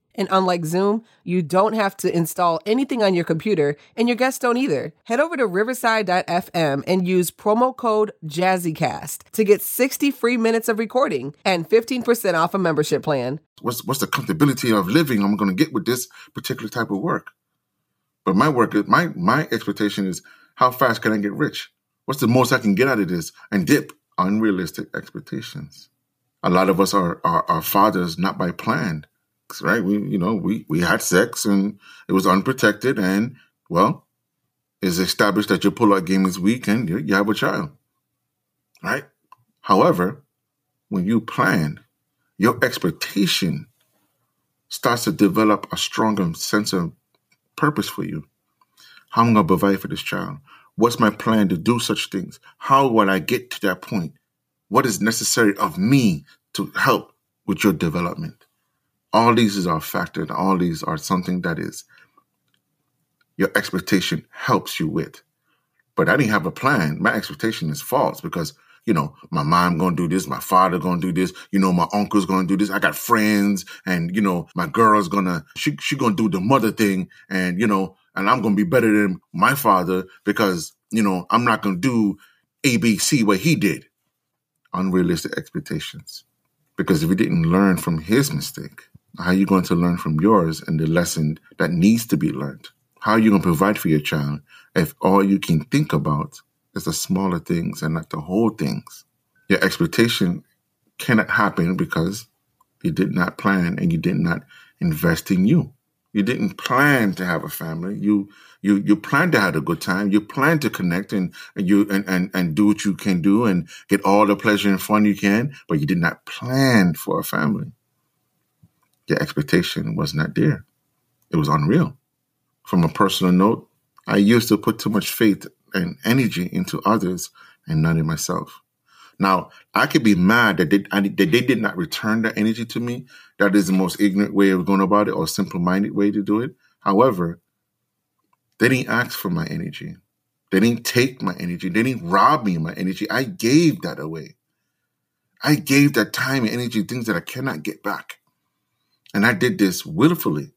And 0.15 0.27
unlike 0.31 0.65
Zoom, 0.65 1.03
you 1.23 1.41
don't 1.41 1.73
have 1.73 1.95
to 1.97 2.15
install 2.15 2.59
anything 2.65 3.01
on 3.01 3.13
your 3.13 3.23
computer, 3.23 3.77
and 3.95 4.07
your 4.07 4.17
guests 4.17 4.39
don't 4.39 4.57
either. 4.57 4.93
Head 5.05 5.19
over 5.19 5.37
to 5.37 5.47
riverside.fm 5.47 6.83
and 6.85 7.07
use 7.07 7.31
promo 7.31 7.75
code 7.75 8.11
JazzyCast 8.25 9.29
to 9.31 9.43
get 9.43 9.61
60 9.61 10.11
free 10.11 10.37
minutes 10.37 10.67
of 10.67 10.79
recording 10.79 11.33
and 11.45 11.69
15% 11.69 12.33
off 12.33 12.53
a 12.53 12.57
membership 12.57 13.03
plan. 13.03 13.39
What's, 13.61 13.85
what's 13.85 13.99
the 13.99 14.07
comfortability 14.07 14.77
of 14.77 14.87
living 14.87 15.23
I'm 15.23 15.37
going 15.37 15.55
to 15.55 15.63
get 15.63 15.73
with 15.73 15.85
this 15.85 16.07
particular 16.33 16.69
type 16.69 16.91
of 16.91 16.99
work? 16.99 17.27
But 18.25 18.35
my 18.35 18.49
work, 18.49 18.73
my, 18.87 19.07
my 19.15 19.47
expectation 19.51 20.07
is 20.07 20.21
how 20.55 20.71
fast 20.71 21.01
can 21.01 21.13
I 21.13 21.17
get 21.17 21.33
rich? 21.33 21.71
What's 22.05 22.21
the 22.21 22.27
most 22.27 22.51
I 22.51 22.59
can 22.59 22.75
get 22.75 22.87
out 22.87 22.99
of 22.99 23.07
this? 23.07 23.31
And 23.51 23.65
dip 23.65 23.91
unrealistic 24.17 24.95
expectations. 24.95 25.89
A 26.43 26.49
lot 26.49 26.69
of 26.69 26.79
us 26.79 26.93
are, 26.93 27.21
are, 27.23 27.45
are 27.47 27.61
fathers 27.61 28.17
not 28.17 28.37
by 28.37 28.51
plan 28.51 29.05
right? 29.59 29.83
We, 29.83 29.93
you 29.93 30.19
know, 30.19 30.35
we, 30.35 30.65
we 30.69 30.81
had 30.81 31.01
sex 31.01 31.45
and 31.45 31.79
it 32.07 32.13
was 32.13 32.27
unprotected. 32.27 32.99
And 32.99 33.37
well, 33.69 34.05
it's 34.81 34.99
established 34.99 35.49
that 35.49 35.63
your 35.63 35.71
pull-out 35.71 36.05
game 36.05 36.25
is 36.27 36.39
weak 36.39 36.67
and 36.67 36.87
you, 36.87 36.99
you 36.99 37.15
have 37.15 37.27
a 37.27 37.33
child, 37.33 37.71
right? 38.83 39.05
However, 39.61 40.23
when 40.89 41.05
you 41.05 41.21
plan, 41.21 41.79
your 42.37 42.63
expectation 42.63 43.67
starts 44.69 45.03
to 45.05 45.11
develop 45.11 45.67
a 45.71 45.77
stronger 45.77 46.33
sense 46.33 46.73
of 46.73 46.93
purpose 47.55 47.89
for 47.89 48.03
you. 48.03 48.25
How 49.09 49.23
am 49.23 49.29
I 49.29 49.33
going 49.33 49.47
to 49.47 49.47
provide 49.47 49.81
for 49.81 49.87
this 49.87 50.01
child? 50.01 50.37
What's 50.75 50.99
my 50.99 51.09
plan 51.09 51.49
to 51.49 51.57
do 51.57 51.79
such 51.79 52.09
things? 52.09 52.39
How 52.57 52.87
will 52.87 53.09
I 53.09 53.19
get 53.19 53.51
to 53.51 53.61
that 53.61 53.81
point? 53.81 54.13
What 54.69 54.85
is 54.85 55.01
necessary 55.01 55.55
of 55.57 55.77
me 55.77 56.25
to 56.53 56.71
help 56.75 57.13
with 57.45 57.63
your 57.63 57.73
development? 57.73 58.40
All 59.13 59.35
these 59.35 59.67
are 59.67 59.79
factored. 59.79 60.31
All 60.31 60.57
these 60.57 60.83
are 60.83 60.97
something 60.97 61.41
that 61.41 61.59
is 61.59 61.83
your 63.37 63.51
expectation 63.55 64.25
helps 64.29 64.79
you 64.79 64.87
with. 64.87 65.23
But 65.95 66.09
I 66.09 66.17
didn't 66.17 66.31
have 66.31 66.45
a 66.45 66.51
plan. 66.51 67.01
My 67.01 67.13
expectation 67.13 67.69
is 67.69 67.81
false 67.81 68.21
because 68.21 68.53
you 68.85 68.93
know 68.93 69.15
my 69.31 69.43
mom 69.43 69.77
gonna 69.77 69.95
do 69.95 70.07
this, 70.07 70.27
my 70.27 70.39
father 70.39 70.79
gonna 70.79 71.01
do 71.01 71.11
this, 71.11 71.33
you 71.51 71.59
know 71.59 71.73
my 71.73 71.87
uncle's 71.93 72.25
gonna 72.25 72.47
do 72.47 72.57
this. 72.57 72.69
I 72.69 72.79
got 72.79 72.95
friends, 72.95 73.65
and 73.85 74.15
you 74.15 74.21
know 74.21 74.47
my 74.55 74.67
girl's 74.67 75.07
gonna 75.07 75.43
she 75.57 75.75
she 75.79 75.95
gonna 75.97 76.15
do 76.15 76.29
the 76.29 76.39
mother 76.39 76.71
thing, 76.71 77.09
and 77.29 77.59
you 77.59 77.67
know, 77.67 77.97
and 78.15 78.29
I'm 78.29 78.41
gonna 78.41 78.55
be 78.55 78.63
better 78.63 78.91
than 78.91 79.19
my 79.33 79.55
father 79.55 80.05
because 80.23 80.73
you 80.91 81.03
know 81.03 81.25
I'm 81.29 81.43
not 81.43 81.61
gonna 81.61 81.77
do 81.77 82.17
ABC 82.63 83.23
what 83.23 83.39
he 83.39 83.55
did. 83.55 83.85
Unrealistic 84.73 85.37
expectations. 85.37 86.23
Because 86.77 87.03
if 87.03 87.09
he 87.09 87.15
didn't 87.15 87.43
learn 87.43 87.77
from 87.77 87.99
his 87.99 88.33
mistake, 88.33 88.83
how 89.17 89.25
are 89.25 89.33
you 89.33 89.45
going 89.45 89.63
to 89.63 89.75
learn 89.75 89.97
from 89.97 90.19
yours 90.21 90.61
and 90.61 90.79
the 90.79 90.87
lesson 90.87 91.39
that 91.57 91.71
needs 91.71 92.05
to 92.07 92.17
be 92.17 92.31
learned? 92.31 92.69
How 92.99 93.13
are 93.13 93.19
you 93.19 93.29
going 93.29 93.41
to 93.41 93.47
provide 93.47 93.77
for 93.77 93.89
your 93.89 93.99
child 93.99 94.41
if 94.75 94.95
all 95.01 95.23
you 95.23 95.39
can 95.39 95.65
think 95.65 95.91
about 95.91 96.39
is 96.75 96.85
the 96.85 96.93
smaller 96.93 97.39
things 97.39 97.81
and 97.81 97.95
not 97.95 98.09
the 98.09 98.21
whole 98.21 98.51
things? 98.51 99.05
Your 99.49 99.63
expectation 99.63 100.43
cannot 100.97 101.29
happen 101.29 101.75
because 101.75 102.27
you 102.83 102.91
did 102.91 103.11
not 103.11 103.37
plan 103.37 103.77
and 103.79 103.91
you 103.91 103.97
did 103.97 104.15
not 104.15 104.43
invest 104.79 105.29
in 105.29 105.45
you. 105.45 105.73
You 106.13 106.23
didn't 106.23 106.57
plan 106.57 107.13
to 107.15 107.25
have 107.25 107.43
a 107.43 107.49
family. 107.49 107.97
You 107.97 108.29
you 108.61 108.77
you 108.77 108.97
plan 108.97 109.31
to 109.31 109.39
have 109.39 109.55
a 109.55 109.61
good 109.61 109.79
time. 109.79 110.11
You 110.11 110.19
plan 110.19 110.59
to 110.59 110.69
connect 110.69 111.13
and, 111.13 111.33
and 111.55 111.67
you 111.67 111.87
and, 111.89 112.03
and 112.07 112.29
and 112.33 112.53
do 112.53 112.67
what 112.67 112.83
you 112.83 112.95
can 112.95 113.21
do 113.21 113.45
and 113.45 113.69
get 113.87 114.03
all 114.03 114.25
the 114.25 114.35
pleasure 114.35 114.69
and 114.69 114.81
fun 114.81 115.05
you 115.05 115.15
can, 115.15 115.53
but 115.69 115.79
you 115.79 115.85
did 115.85 115.99
not 115.99 116.25
plan 116.25 116.95
for 116.95 117.19
a 117.19 117.23
family 117.23 117.71
the 119.11 119.21
expectation 119.21 119.95
was 119.95 120.13
not 120.13 120.35
there. 120.35 120.65
It 121.31 121.35
was 121.35 121.49
unreal. 121.49 121.97
From 122.63 122.83
a 122.83 122.89
personal 122.89 123.33
note, 123.33 123.67
I 124.07 124.17
used 124.17 124.47
to 124.49 124.57
put 124.57 124.79
too 124.79 124.89
much 124.89 125.11
faith 125.11 125.45
and 125.73 125.97
energy 126.05 126.49
into 126.51 126.81
others 126.85 127.29
and 127.67 127.81
not 127.81 127.97
in 127.97 128.05
myself. 128.05 128.61
Now, 129.19 129.49
I 129.73 129.85
could 129.85 130.03
be 130.03 130.15
mad 130.15 130.57
that 130.57 130.69
they, 130.69 130.79
that 130.79 131.15
they 131.17 131.41
did 131.41 131.61
not 131.61 131.77
return 131.77 132.21
that 132.23 132.37
energy 132.37 132.65
to 132.65 132.79
me. 132.79 133.05
That 133.37 133.55
is 133.55 133.67
the 133.67 133.73
most 133.73 133.99
ignorant 133.99 134.33
way 134.33 134.49
of 134.49 134.65
going 134.65 134.81
about 134.81 135.09
it 135.09 135.11
or 135.11 135.27
simple 135.27 135.59
minded 135.59 135.93
way 135.93 136.09
to 136.11 136.23
do 136.23 136.39
it. 136.39 136.55
However, 136.79 137.41
they 138.59 138.69
didn't 138.69 138.89
ask 138.89 139.19
for 139.19 139.29
my 139.29 139.45
energy. 139.45 139.97
They 140.51 140.59
didn't 140.59 140.85
take 140.85 141.21
my 141.21 141.35
energy. 141.37 141.69
They 141.69 141.83
didn't 141.83 142.09
rob 142.09 142.45
me 142.45 142.55
of 142.55 142.61
my 142.61 142.73
energy. 142.73 143.09
I 143.09 143.23
gave 143.23 143.81
that 143.81 143.99
away. 143.99 144.35
I 145.43 145.55
gave 145.55 145.93
that 145.93 146.13
time 146.13 146.43
and 146.45 146.53
energy, 146.53 146.83
things 146.83 147.07
that 147.07 147.15
I 147.15 147.21
cannot 147.21 147.63
get 147.63 147.83
back. 147.83 148.20
And 149.13 149.25
I 149.25 149.33
did 149.33 149.57
this 149.57 149.85
willfully 149.85 150.53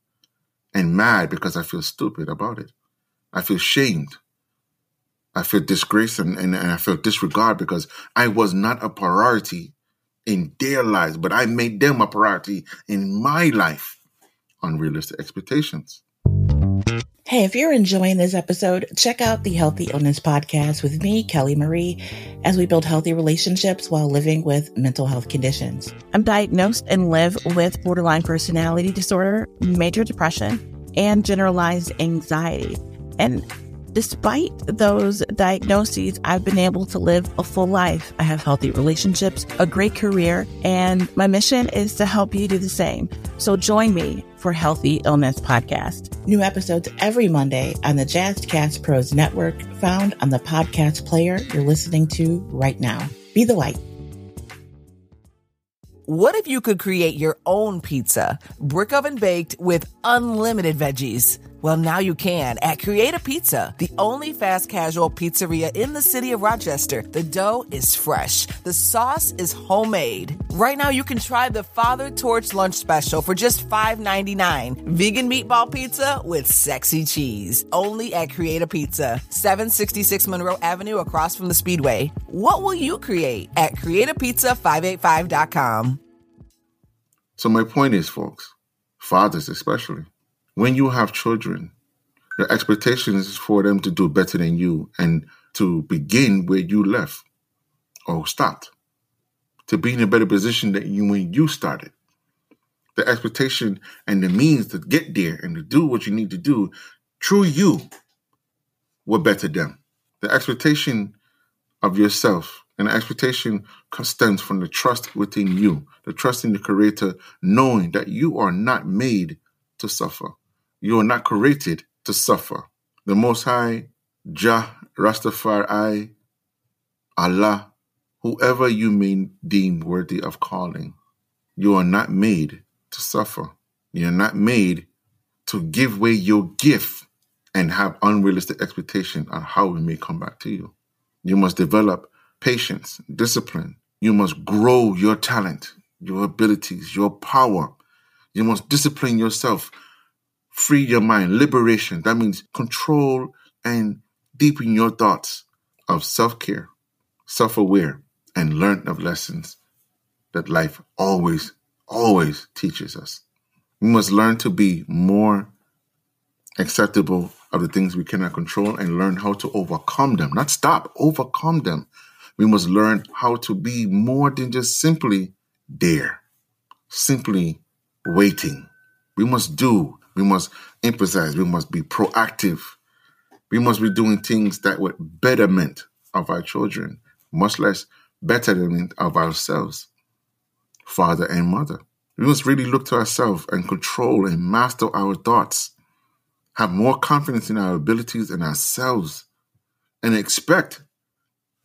and 0.72 0.96
mad 0.96 1.30
because 1.30 1.56
I 1.56 1.62
feel 1.62 1.82
stupid 1.82 2.28
about 2.28 2.58
it. 2.58 2.72
I 3.32 3.42
feel 3.42 3.58
shamed. 3.58 4.16
I 5.34 5.42
feel 5.42 5.60
disgrace 5.60 6.18
and, 6.18 6.38
and, 6.38 6.54
and 6.54 6.70
I 6.70 6.76
felt 6.76 7.02
disregard 7.02 7.58
because 7.58 7.88
I 8.14 8.28
was 8.28 8.54
not 8.54 8.82
a 8.84 8.88
priority 8.88 9.74
in 10.26 10.54
their 10.60 10.84
lives, 10.84 11.16
but 11.16 11.32
I 11.32 11.46
made 11.46 11.80
them 11.80 12.00
a 12.00 12.06
priority 12.06 12.64
in 12.86 13.20
my 13.20 13.46
life. 13.46 13.98
Unrealistic 14.62 15.18
expectations. 15.18 16.02
Hey, 17.26 17.44
if 17.44 17.56
you're 17.56 17.72
enjoying 17.72 18.18
this 18.18 18.34
episode, 18.34 18.84
check 18.98 19.22
out 19.22 19.44
the 19.44 19.54
Healthy 19.54 19.84
Illness 19.94 20.20
Podcast 20.20 20.82
with 20.82 21.02
me, 21.02 21.24
Kelly 21.24 21.54
Marie, 21.54 22.02
as 22.44 22.58
we 22.58 22.66
build 22.66 22.84
healthy 22.84 23.14
relationships 23.14 23.90
while 23.90 24.10
living 24.10 24.44
with 24.44 24.76
mental 24.76 25.06
health 25.06 25.30
conditions. 25.30 25.90
I'm 26.12 26.22
diagnosed 26.22 26.84
and 26.86 27.08
live 27.08 27.38
with 27.56 27.82
borderline 27.82 28.20
personality 28.20 28.92
disorder, 28.92 29.48
major 29.60 30.04
depression, 30.04 30.92
and 30.98 31.24
generalized 31.24 31.92
anxiety. 31.98 32.76
And 33.18 33.42
Despite 33.94 34.52
those 34.66 35.20
diagnoses, 35.36 36.18
I've 36.24 36.44
been 36.44 36.58
able 36.58 36.84
to 36.86 36.98
live 36.98 37.32
a 37.38 37.44
full 37.44 37.68
life. 37.68 38.12
I 38.18 38.24
have 38.24 38.42
healthy 38.42 38.72
relationships, 38.72 39.46
a 39.60 39.66
great 39.66 39.94
career, 39.94 40.48
and 40.64 41.08
my 41.16 41.28
mission 41.28 41.68
is 41.68 41.94
to 41.94 42.04
help 42.04 42.34
you 42.34 42.48
do 42.48 42.58
the 42.58 42.68
same. 42.68 43.08
So 43.38 43.56
join 43.56 43.94
me 43.94 44.24
for 44.44 44.52
Healthy 44.52 44.96
Illness 45.06 45.40
Podcast. 45.40 46.22
New 46.26 46.42
episodes 46.42 46.90
every 46.98 47.28
Monday 47.28 47.74
on 47.82 47.96
the 47.96 48.04
Jazzcast 48.04 48.82
Pros 48.82 49.14
Network, 49.14 49.58
found 49.76 50.14
on 50.20 50.28
the 50.28 50.38
podcast 50.38 51.06
player 51.06 51.38
you're 51.54 51.64
listening 51.64 52.06
to 52.08 52.40
right 52.50 52.78
now. 52.78 53.08
Be 53.32 53.44
the 53.44 53.54
light. 53.54 53.78
What 56.04 56.34
if 56.34 56.46
you 56.46 56.60
could 56.60 56.78
create 56.78 57.14
your 57.14 57.38
own 57.46 57.80
pizza, 57.80 58.38
brick 58.60 58.92
oven 58.92 59.14
baked 59.14 59.56
with 59.58 59.90
unlimited 60.04 60.76
veggies? 60.76 61.38
Well, 61.64 61.78
now 61.78 61.98
you 61.98 62.14
can 62.14 62.58
at 62.60 62.82
Create 62.82 63.14
a 63.14 63.18
Pizza, 63.18 63.74
the 63.78 63.88
only 63.96 64.34
fast 64.34 64.68
casual 64.68 65.08
pizzeria 65.08 65.74
in 65.74 65.94
the 65.94 66.02
city 66.02 66.32
of 66.32 66.42
Rochester. 66.42 67.00
The 67.00 67.22
dough 67.22 67.64
is 67.70 67.94
fresh, 67.94 68.44
the 68.64 68.74
sauce 68.74 69.32
is 69.38 69.54
homemade. 69.54 70.38
Right 70.50 70.76
now, 70.76 70.90
you 70.90 71.02
can 71.02 71.18
try 71.18 71.48
the 71.48 71.62
Fatha 71.62 72.10
Torch 72.10 72.52
Lunch 72.52 72.74
Special 72.74 73.22
for 73.22 73.34
just 73.34 73.66
$5.99. 73.66 74.88
Vegan 74.88 75.26
meatball 75.26 75.72
pizza 75.72 76.20
with 76.22 76.46
sexy 76.46 77.06
cheese. 77.06 77.64
Only 77.72 78.12
at 78.12 78.28
Create 78.28 78.60
a 78.60 78.66
Pizza, 78.66 79.22
766 79.30 80.26
Monroe 80.26 80.58
Avenue 80.60 80.98
across 80.98 81.34
from 81.34 81.48
the 81.48 81.54
Speedway. 81.54 82.12
What 82.26 82.62
will 82.62 82.74
you 82.74 82.98
create 82.98 83.48
at 83.56 83.74
CreateAPizza585.com? 83.76 85.98
So, 87.36 87.48
my 87.48 87.64
point 87.64 87.94
is, 87.94 88.10
folks, 88.10 88.52
fathers 88.98 89.48
especially, 89.48 90.04
when 90.54 90.74
you 90.74 90.90
have 90.90 91.12
children, 91.12 91.72
your 92.38 92.50
expectation 92.52 93.16
is 93.16 93.36
for 93.36 93.62
them 93.62 93.80
to 93.80 93.90
do 93.90 94.08
better 94.08 94.38
than 94.38 94.56
you 94.56 94.90
and 94.98 95.26
to 95.54 95.82
begin 95.82 96.46
where 96.46 96.58
you 96.58 96.84
left 96.84 97.24
or 98.06 98.26
stopped, 98.26 98.70
to 99.66 99.78
be 99.78 99.94
in 99.94 100.02
a 100.02 100.06
better 100.06 100.26
position 100.26 100.72
than 100.72 100.92
you 100.92 101.08
when 101.08 101.32
you 101.32 101.48
started. 101.48 101.92
The 102.96 103.08
expectation 103.08 103.80
and 104.06 104.22
the 104.22 104.28
means 104.28 104.68
to 104.68 104.78
get 104.78 105.14
there 105.14 105.38
and 105.42 105.56
to 105.56 105.62
do 105.62 105.86
what 105.86 106.06
you 106.06 106.12
need 106.14 106.30
to 106.30 106.38
do 106.38 106.70
through 107.22 107.44
you 107.44 107.80
will 109.06 109.18
better 109.18 109.48
them. 109.48 109.78
The 110.20 110.30
expectation 110.30 111.14
of 111.82 111.98
yourself 111.98 112.64
and 112.78 112.88
the 112.88 112.92
expectation 112.92 113.64
stems 114.02 114.40
from 114.40 114.60
the 114.60 114.68
trust 114.68 115.14
within 115.16 115.56
you, 115.56 115.86
the 116.04 116.12
trust 116.12 116.44
in 116.44 116.52
the 116.52 116.58
Creator, 116.58 117.14
knowing 117.42 117.92
that 117.92 118.08
you 118.08 118.38
are 118.38 118.52
not 118.52 118.86
made 118.86 119.38
to 119.78 119.88
suffer. 119.88 120.30
You 120.84 121.00
are 121.00 121.04
not 121.04 121.24
created 121.24 121.84
to 122.04 122.12
suffer. 122.12 122.64
The 123.06 123.14
Most 123.14 123.44
High, 123.44 123.86
Jah, 124.30 124.68
Rastafari, 124.98 126.10
Allah, 127.16 127.72
whoever 128.20 128.68
you 128.68 128.90
may 128.90 129.30
deem 129.48 129.80
worthy 129.80 130.20
of 130.20 130.40
calling, 130.40 130.92
you 131.56 131.74
are 131.74 131.84
not 131.84 132.10
made 132.10 132.64
to 132.90 133.00
suffer. 133.00 133.48
You're 133.94 134.10
not 134.10 134.36
made 134.36 134.86
to 135.46 135.62
give 135.62 135.96
away 135.96 136.12
your 136.12 136.50
gift 136.58 137.06
and 137.54 137.72
have 137.72 137.96
unrealistic 138.02 138.60
expectation 138.60 139.26
on 139.30 139.40
how 139.40 139.74
it 139.74 139.80
may 139.80 139.96
come 139.96 140.20
back 140.20 140.38
to 140.40 140.50
you. 140.50 140.74
You 141.22 141.38
must 141.38 141.56
develop 141.56 142.10
patience, 142.42 143.00
discipline. 143.16 143.76
You 144.02 144.12
must 144.12 144.44
grow 144.44 144.92
your 144.92 145.16
talent, 145.16 145.72
your 145.98 146.24
abilities, 146.24 146.94
your 146.94 147.08
power. 147.08 147.72
You 148.34 148.44
must 148.44 148.68
discipline 148.68 149.16
yourself 149.16 149.70
free 150.54 150.84
your 150.84 151.00
mind, 151.00 151.36
liberation. 151.36 152.00
That 152.02 152.14
means 152.14 152.44
control 152.54 153.34
and 153.64 154.00
deepen 154.36 154.72
your 154.72 154.90
thoughts 154.90 155.44
of 155.88 156.04
self 156.04 156.38
care, 156.38 156.68
self 157.26 157.58
aware, 157.58 158.00
and 158.36 158.54
learn 158.54 158.86
of 158.86 159.00
lessons 159.00 159.56
that 160.32 160.48
life 160.48 160.80
always, 160.96 161.52
always 161.88 162.46
teaches 162.54 162.94
us. 162.96 163.22
We 163.80 163.88
must 163.88 164.12
learn 164.12 164.36
to 164.38 164.50
be 164.50 164.84
more 164.86 165.48
acceptable 166.56 167.32
of 167.52 167.60
the 167.60 167.68
things 167.68 167.96
we 167.96 168.04
cannot 168.04 168.32
control 168.32 168.76
and 168.76 168.96
learn 168.96 169.16
how 169.16 169.32
to 169.32 169.50
overcome 169.52 170.16
them, 170.16 170.30
not 170.34 170.50
stop, 170.50 170.92
overcome 170.96 171.60
them. 171.60 171.88
We 172.36 172.46
must 172.46 172.68
learn 172.68 173.02
how 173.12 173.36
to 173.36 173.56
be 173.56 173.86
more 173.86 174.30
than 174.30 174.52
just 174.52 174.80
simply 174.80 175.32
there, 175.68 176.20
simply 176.88 177.58
waiting. 178.06 178.68
We 179.16 179.24
must 179.24 179.56
do 179.56 179.98
we 180.14 180.22
must 180.22 180.50
emphasize. 180.82 181.36
We 181.36 181.44
must 181.44 181.70
be 181.70 181.82
proactive. 181.82 182.60
We 183.50 183.58
must 183.58 183.80
be 183.80 183.90
doing 183.90 184.20
things 184.20 184.60
that 184.60 184.78
would 184.78 184.96
betterment 184.98 185.84
of 186.12 186.30
our 186.30 186.42
children, 186.42 187.00
much 187.32 187.58
less 187.58 187.86
betterment 188.22 188.94
of 188.98 189.16
ourselves, 189.16 189.88
father 190.86 191.26
and 191.26 191.46
mother. 191.46 191.78
We 192.16 192.26
must 192.26 192.46
really 192.46 192.64
look 192.64 192.86
to 192.86 192.96
ourselves 192.96 193.44
and 193.50 193.68
control 193.68 194.26
and 194.26 194.40
master 194.40 194.94
our 194.94 195.14
thoughts, 195.14 195.72
have 196.54 196.70
more 196.70 196.98
confidence 196.98 197.50
in 197.50 197.58
our 197.58 197.74
abilities 197.74 198.30
and 198.30 198.42
ourselves, 198.42 199.24
and 200.02 200.14
expect 200.14 200.82